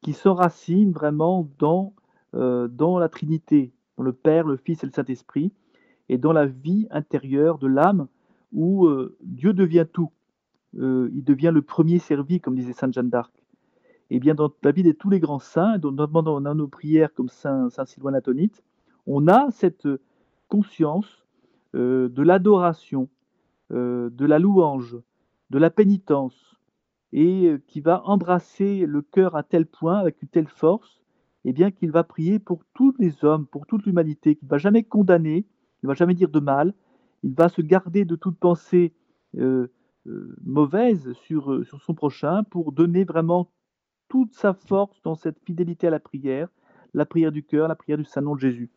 qui 0.03 0.13
s'enracine 0.13 0.93
vraiment 0.93 1.49
dans, 1.59 1.95
euh, 2.35 2.69
dans 2.69 2.99
la 2.99 3.09
Trinité, 3.09 3.73
dans 3.97 4.05
le 4.05 4.13
Père, 4.13 4.47
le 4.47 4.57
Fils 4.57 4.83
et 4.83 4.87
le 4.87 4.93
Saint-Esprit, 4.93 5.53
et 6.09 6.19
dans 6.19 6.33
la 6.33 6.47
vie 6.47 6.87
intérieure 6.91 7.59
de 7.59 7.67
l'âme 7.67 8.07
où 8.53 8.87
euh, 8.87 9.17
Dieu 9.23 9.53
devient 9.53 9.87
tout. 9.93 10.11
Euh, 10.79 11.11
il 11.13 11.25
devient 11.25 11.51
le 11.53 11.63
premier 11.63 11.99
servi, 11.99 12.41
comme 12.41 12.55
disait 12.55 12.73
Sainte 12.73 12.95
Jeanne 12.95 13.11
d'Arc. 13.11 13.33
Et 14.11 14.17
eh 14.17 14.21
bien, 14.21 14.35
dans 14.35 14.51
la 14.63 14.73
vie 14.73 14.83
de 14.83 14.93
tous 14.93 15.11
les 15.11 15.21
grands 15.21 15.39
saints, 15.39 15.77
notamment 15.79 16.23
dans 16.23 16.55
nos 16.55 16.69
prières 16.69 17.13
comme 17.13 17.29
Saint, 17.29 17.69
Saint 17.69 17.85
Sylvain 17.85 18.11
Latonite, 18.11 18.63
on 19.07 19.29
a 19.29 19.51
cette 19.51 19.87
conscience 20.49 21.27
euh, 21.75 22.09
de 22.09 22.23
l'adoration, 22.23 23.09
de 23.71 24.25
la 24.25 24.39
louange, 24.39 24.97
de 25.51 25.59
la 25.59 25.69
pénitence, 25.69 26.57
et 27.13 27.55
qui 27.67 27.83
va 27.83 28.03
embrasser 28.07 28.87
le 28.87 29.03
cœur 29.03 29.37
à 29.37 29.43
tel 29.43 29.67
point, 29.67 29.99
avec 29.99 30.23
une 30.23 30.29
telle 30.29 30.49
force, 30.49 31.03
et 31.45 31.51
eh 31.51 31.53
bien 31.53 31.71
qu'il 31.71 31.91
va 31.91 32.03
prier 32.03 32.39
pour 32.39 32.63
tous 32.75 32.95
les 32.99 33.25
hommes, 33.25 33.47
pour 33.47 33.67
toute 33.67 33.85
l'humanité, 33.85 34.37
qu'il 34.37 34.47
ne 34.47 34.51
va 34.51 34.59
jamais 34.59 34.85
condamner, 34.85 35.47
il 35.83 35.87
ne 35.87 35.89
va 35.89 35.95
jamais 35.95 36.15
dire 36.15 36.31
de 36.31 36.41
mal, 36.41 36.75
il 37.23 37.35
va 37.35 37.49
se 37.49 37.63
garder 37.63 38.05
de 38.05 38.17
toute 38.17 38.39
pensée 38.39 38.93
euh, 39.37 39.69
euh, 40.07 40.35
mauvaise 40.45 41.13
sur, 41.13 41.53
euh, 41.53 41.65
son 41.65 41.95
prochain 41.95 42.45
pour 42.45 42.73
donner 42.73 43.05
vraiment 43.05 43.51
toute 44.09 44.35
sa 44.35 44.55
force 44.55 45.01
dans 45.03 45.15
cette 45.15 45.39
fidélité 45.45 45.87
à 45.87 45.91
la 45.91 46.01
prière, 46.01 46.49
la 46.95 47.05
prière 47.05 47.33
du 47.33 47.43
cœur, 47.43 47.69
la 47.69 47.77
prière 47.77 47.99
du 47.99 48.05
Saint-Nom 48.05 48.35
de 48.35 48.41
Jésus. 48.41 48.71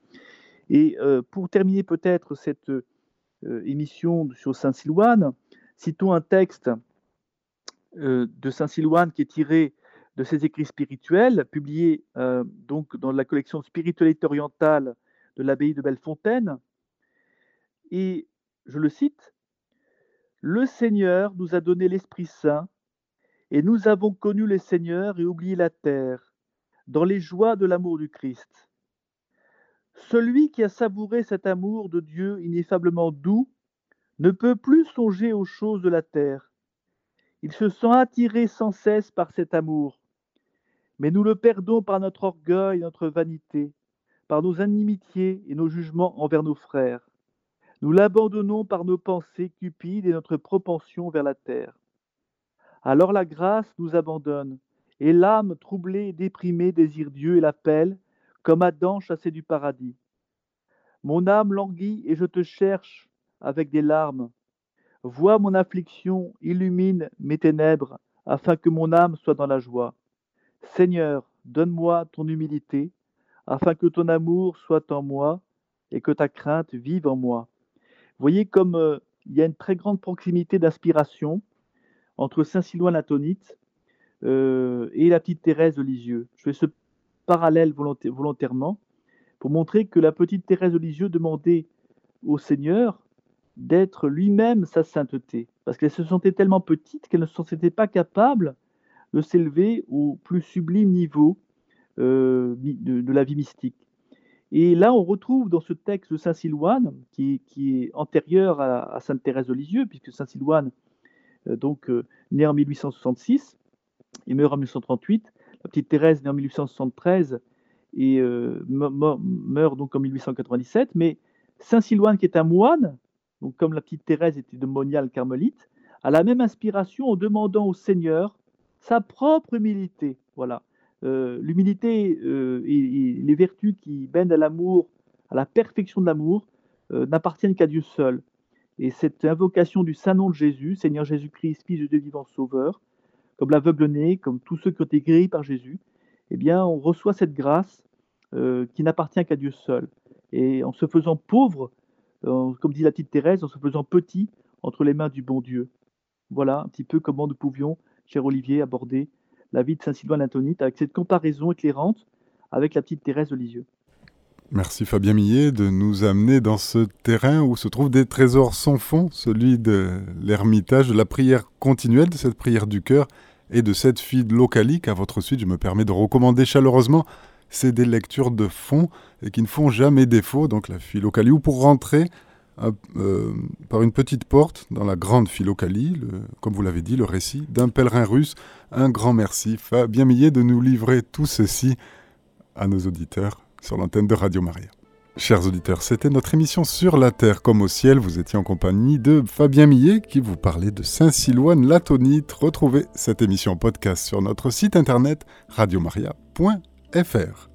Et 0.70 0.98
pour 1.32 1.50
terminer 1.50 1.84
peut-être 1.84 2.36
cette 2.36 2.72
émission 3.66 4.30
sur 4.36 4.56
Saint 4.56 4.72
Silouane, 4.72 5.34
citons 5.78 6.14
un 6.14 6.22
texte 6.22 6.70
de 7.96 8.50
Saint 8.50 8.68
Silouane 8.68 9.12
qui 9.12 9.24
est 9.24 9.32
tiré 9.32 9.74
de 10.18 10.24
ses 10.24 10.46
écrits 10.46 10.66
spirituels, 10.66 11.46
publié 11.46 12.04
donc 12.16 12.96
dans 12.98 13.12
la 13.12 13.26
collection 13.26 13.62
Spiritualité 13.62 14.26
orientale 14.26 14.96
de 15.38 15.44
l'abbaye 15.44 15.74
de 15.74 15.82
Bellefontaine, 15.82 16.58
et 17.90 18.28
je 18.66 18.78
le 18.78 18.90
cite, 18.90 19.34
Le 20.42 20.66
Seigneur 20.66 21.34
nous 21.36 21.56
a 21.56 21.62
donné 21.62 21.88
l'Esprit 21.88 22.26
Saint, 22.26 22.68
et 23.50 23.62
nous 23.62 23.88
avons 23.88 24.14
connu 24.14 24.46
le 24.46 24.58
Seigneur 24.58 25.20
et 25.20 25.26
oublié 25.26 25.56
la 25.56 25.70
terre, 25.70 26.34
dans 26.88 27.04
les 27.04 27.20
joies 27.20 27.56
de 27.56 27.66
l'amour 27.66 27.98
du 27.98 28.10
Christ. 28.10 28.70
Celui 30.10 30.52
qui 30.52 30.64
a 30.64 30.70
savouré 30.70 31.24
cet 31.24 31.46
amour 31.46 31.88
de 31.90 32.00
Dieu 32.00 32.42
ineffablement 32.42 33.12
doux 33.12 33.50
ne 34.20 34.32
peut 34.32 34.56
plus 34.56 34.86
songer 34.86 35.32
aux 35.32 35.46
choses 35.46 35.82
de 35.82 35.90
la 35.90 36.02
terre. 36.02 36.52
Il 37.44 37.52
se 37.52 37.70
sent 37.70 37.92
attiré 37.92 38.48
sans 38.48 38.72
cesse 38.72 39.10
par 39.12 39.32
cet 39.32 39.54
amour. 39.54 40.00
Mais 41.00 41.12
nous 41.12 41.24
le 41.24 41.36
perdons 41.36 41.82
par 41.82 42.00
notre 42.00 42.26
orgueil 42.26 42.80
et 42.80 42.82
notre 42.82 43.08
vanité, 43.08 43.74
par 44.28 44.42
nos 44.42 44.56
inimitiés 44.56 45.44
et 45.48 45.56
nos 45.56 45.70
jugements 45.70 46.22
envers 46.22 46.44
nos 46.44 46.56
frères. 46.56 47.08
Nous 47.82 47.92
l'abandonnons 47.92 48.66
par 48.66 48.86
nos 48.86 48.98
pensées 48.98 49.52
cupides 49.60 50.06
et 50.06 50.12
notre 50.12 50.38
propension 50.38 51.10
vers 51.10 51.24
la 51.24 51.36
terre. 51.36 51.78
Alors 52.84 53.14
la 53.14 53.26
grâce 53.26 53.74
nous 53.80 53.96
abandonne, 53.96 54.60
et 55.00 55.14
l'âme 55.14 55.56
troublée 55.56 56.10
et 56.10 56.14
déprimée 56.14 56.72
désire 56.72 57.12
Dieu 57.12 57.38
et 57.38 57.42
l'appelle, 57.42 57.98
comme 58.44 58.62
Adam 58.62 59.00
chassé 59.00 59.32
du 59.32 59.44
paradis. 59.44 59.96
Mon 61.04 61.28
âme 61.28 61.54
languit 61.54 62.04
et 62.06 62.16
je 62.16 62.26
te 62.26 62.44
cherche 62.44 63.10
avec 63.40 63.70
des 63.70 63.82
larmes. 63.82 64.30
Vois 65.04 65.40
mon 65.40 65.54
affliction, 65.54 66.34
illumine 66.42 67.10
mes 67.20 67.38
ténèbres, 67.38 68.00
afin 68.26 68.56
que 68.56 68.70
mon 68.70 68.92
âme 68.92 69.16
soit 69.16 69.34
dans 69.34 69.48
la 69.48 69.60
joie. 69.60 69.96
Seigneur, 70.62 71.30
donne-moi 71.46 72.06
ton 72.12 72.28
humilité, 72.28 72.92
afin 73.48 73.74
que 73.74 73.88
ton 73.88 74.08
amour 74.08 74.58
soit 74.58 74.92
en 74.92 75.02
moi 75.02 75.42
et 75.92 76.02
que 76.02 76.12
ta 76.12 76.30
crainte 76.30 76.74
vive 76.74 77.08
en 77.08 77.16
moi. 77.16 77.48
Voyez 78.20 78.46
comme 78.46 78.76
euh, 78.76 79.00
il 79.26 79.34
y 79.34 79.42
a 79.42 79.46
une 79.46 79.56
très 79.56 79.76
grande 79.76 80.00
proximité 80.00 80.60
d'inspiration 80.60 81.42
entre 82.18 82.44
Saint-Silouan 82.44 82.92
l'Atonite 82.92 83.58
euh, 84.24 84.90
et 84.94 85.10
la 85.10 85.20
petite 85.20 85.42
Thérèse 85.42 85.76
de 85.76 85.82
Lisieux. 85.82 86.28
Parallèle 87.26 87.74
volontairement 87.74 88.80
pour 89.40 89.50
montrer 89.50 89.86
que 89.86 90.00
la 90.00 90.12
petite 90.12 90.46
Thérèse 90.46 90.74
de 90.74 91.08
demandait 91.08 91.66
au 92.26 92.38
Seigneur 92.38 93.02
d'être 93.58 94.08
lui-même 94.08 94.66
sa 94.66 94.84
sainteté, 94.84 95.48
parce 95.66 95.78
qu'elle 95.78 95.92
se 95.92 96.04
sentait 96.04 96.32
tellement 96.32 96.62
petite 96.62 97.08
qu'elle 97.08 97.22
ne 97.22 97.26
se 97.26 97.34
sentait 97.34 97.70
pas 97.70 97.88
capable 97.88 98.56
de 99.14 99.22
s'élever 99.22 99.84
au 99.90 100.18
plus 100.24 100.42
sublime 100.42 100.92
niveau 100.92 101.38
euh, 102.00 102.56
de, 102.58 103.12
la 103.12 103.24
vie 103.24 103.36
mystique. 103.36 103.76
Et 104.52 104.76
là, 104.76 104.94
on 104.94 105.04
retrouve 105.04 105.50
dans 105.50 105.60
ce 105.60 105.74
texte 105.74 106.12
de 106.12 106.18
Saint 106.18 106.34
Silouane, 106.34 106.94
qui, 107.12 107.42
est 107.58 107.92
antérieur 107.94 108.62
à, 108.62 109.00
Sainte 109.00 109.24
Thérèse 109.24 109.48
de 109.48 109.54
Lisieux, 109.54 109.86
puisque 109.86 110.12
Saint 110.12 110.26
Silouane, 110.26 110.72
euh, 111.48 111.56
donc 111.56 111.90
euh, 111.90 112.06
né 112.32 112.46
en 112.46 112.54
1866 112.54 113.58
et 114.28 114.34
meurt 114.34 114.54
en 114.54 114.58
1938. 114.58 115.32
La 115.64 115.70
petite 115.70 115.90
Thérèse 115.90 116.24
née 116.24 116.30
en 116.30 116.34
1873 116.34 117.40
et 117.96 118.20
euh, 118.20 118.64
meurt 118.70 119.78
donc 119.78 119.96
en 119.96 120.00
1897. 120.00 120.90
Mais 120.96 121.18
Saint 121.60 121.82
Silouane, 121.82 122.18
qui 122.18 122.26
est 122.26 122.38
un 122.38 122.44
moine, 122.44 122.98
donc 123.42 123.56
comme 123.58 123.74
la 123.74 123.82
petite 123.82 124.06
Thérèse 124.06 124.38
était 124.38 124.58
de 124.58 124.66
monial 124.66 125.10
carmélite, 125.10 125.70
a 126.04 126.10
la 126.10 126.24
même 126.24 126.42
inspiration 126.42 127.10
en 127.10 127.16
demandant 127.16 127.68
au 127.68 127.74
Seigneur 127.74 128.36
sa 128.80 129.02
propre 129.02 129.56
humilité. 129.56 130.18
Voilà. 130.36 130.64
Euh, 131.04 131.40
l'humilité 131.42 132.18
euh, 132.24 132.64
et, 132.66 133.20
les 133.22 133.36
vertus 133.36 133.76
qui 133.82 134.08
baignent 134.08 134.32
à 134.32 134.38
l'amour, 134.38 134.88
à 135.30 135.36
la 135.36 135.46
perfection 135.46 136.02
de 136.02 136.06
l'amour, 136.06 136.48
n'appartiennent 136.90 137.56
qu'à 137.56 137.68
Dieu 137.68 137.80
seul. 137.80 138.22
Et 138.78 138.92
cette 138.92 139.24
invocation 139.24 139.82
du 139.82 139.94
Saint-Nom 139.94 140.30
de 140.30 140.36
Jésus, 140.36 140.76
Seigneur 140.76 141.06
Jésus-Christ, 141.06 141.64
Fils 141.66 141.80
de 141.80 141.86
Dieu 141.86 142.00
vivant, 142.00 142.26
Sauveur, 142.26 142.82
comme 143.42 143.50
l'aveugle-né, 143.50 144.18
comme 144.18 144.40
tous 144.40 144.58
ceux 144.58 144.70
qui 144.70 144.84
ont 144.84 144.86
été 144.86 145.02
guéris 145.02 145.28
par 145.28 145.42
Jésus, 145.42 145.80
eh 146.30 146.38
bien, 146.38 146.64
on 146.64 146.78
reçoit 146.78 147.14
cette 147.14 147.34
grâce 147.34 147.84
qui 148.32 148.84
n'appartient 148.84 149.26
qu'à 149.26 149.36
Dieu 149.36 149.50
seul. 149.50 149.88
Et 150.32 150.64
en 150.64 150.74
se 150.74 150.86
faisant 150.86 151.16
pauvre, 151.16 151.72
comme 152.22 152.72
dit 152.72 152.84
la 152.84 152.92
petite 152.92 153.10
Thérèse, 153.10 153.44
en 153.44 153.48
se 153.48 153.58
faisant 153.58 153.84
petit 153.84 154.30
entre 154.62 154.84
les 154.84 154.94
mains 154.94 155.10
du 155.10 155.24
bon 155.24 155.42
Dieu. 155.42 155.70
Voilà 156.30 156.60
un 156.60 156.68
petit 156.68 156.84
peu 156.84 157.00
comment 157.00 157.26
nous 157.28 157.34
pouvions, 157.34 157.80
cher 158.06 158.24
Olivier, 158.24 158.62
aborder 158.62 159.10
la 159.54 159.64
vie 159.64 159.76
de 159.76 159.82
Saint-Sylvain 159.82 160.18
l'Antonite 160.18 160.62
avec 160.62 160.78
cette 160.78 160.94
comparaison 160.94 161.52
éclairante 161.52 162.06
avec 162.52 162.76
la 162.76 162.84
petite 162.84 163.04
Thérèse 163.04 163.30
de 163.30 163.36
Lisieux. 163.36 163.66
Merci 164.52 164.86
Fabien 164.86 165.14
Millet 165.14 165.52
de 165.52 165.70
nous 165.72 166.04
amener 166.04 166.42
dans 166.42 166.58
ce 166.58 166.86
terrain 167.02 167.42
où 167.42 167.56
se 167.56 167.68
trouvent 167.70 167.90
des 167.90 168.06
trésors 168.06 168.54
sans 168.54 168.78
fond, 168.78 169.10
celui 169.12 169.58
de 169.58 170.00
l'ermitage, 170.22 170.90
de 170.90 170.94
la 170.94 171.06
prière 171.06 171.50
continuelle, 171.58 172.10
de 172.10 172.18
cette 172.18 172.36
prière 172.36 172.68
du 172.68 172.84
cœur 172.84 173.08
et 173.52 173.62
de 173.62 173.74
cette 173.74 174.00
fille 174.00 174.26
localique. 174.28 174.88
À 174.88 174.94
votre 174.94 175.22
suite, 175.22 175.40
je 175.40 175.46
me 175.46 175.58
permets 175.58 175.86
de 175.86 175.92
recommander 175.92 176.46
chaleureusement. 176.46 177.06
C'est 177.50 177.74
des 177.74 177.86
lectures 177.86 178.32
de 178.32 178.48
fond 178.48 178.90
et 179.22 179.30
qui 179.30 179.42
ne 179.42 179.48
font 179.48 179.70
jamais 179.70 180.06
défaut. 180.06 180.48
Donc 180.48 180.70
la 180.70 180.80
philocalie, 180.80 181.32
ou 181.32 181.40
pour 181.40 181.62
rentrer, 181.62 182.10
euh, 182.96 183.34
par 183.70 183.82
une 183.82 183.92
petite 183.92 184.26
porte 184.26 184.68
dans 184.72 184.84
la 184.84 184.96
grande 184.96 185.28
Philocalie, 185.28 186.00
comme 186.42 186.54
vous 186.54 186.62
l'avez 186.62 186.82
dit, 186.82 186.96
le 186.96 187.06
récit 187.06 187.46
d'un 187.50 187.70
pèlerin 187.70 188.04
russe. 188.04 188.36
Un 188.72 188.90
grand 188.90 189.14
merci, 189.14 189.58
Fabien 189.58 190.06
Millet, 190.06 190.32
de 190.32 190.44
nous 190.44 190.62
livrer 190.62 191.02
tout 191.02 191.26
ceci 191.26 191.76
à 192.56 192.68
nos 192.68 192.80
auditeurs 192.80 193.42
sur 193.62 193.78
l'antenne 193.78 194.08
de 194.08 194.14
Radio 194.14 194.42
Maria. 194.42 194.70
Chers 195.18 195.46
auditeurs, 195.46 195.82
c'était 195.82 196.10
notre 196.10 196.34
émission 196.34 196.64
sur 196.64 196.98
la 196.98 197.12
Terre 197.12 197.42
comme 197.42 197.62
au 197.62 197.68
ciel. 197.68 198.00
Vous 198.00 198.18
étiez 198.18 198.40
en 198.40 198.44
compagnie 198.44 198.98
de 198.98 199.22
Fabien 199.26 199.66
Millet 199.66 200.00
qui 200.00 200.22
vous 200.22 200.38
parlait 200.38 200.72
de 200.72 200.84
Saint-Siloine 200.84 201.68
latonite. 201.68 202.32
Retrouvez 202.32 202.86
cette 202.96 203.22
émission 203.22 203.58
podcast 203.58 204.06
sur 204.06 204.22
notre 204.22 204.52
site 204.52 204.78
internet 204.78 205.26
radiomaria.fr. 205.50 207.51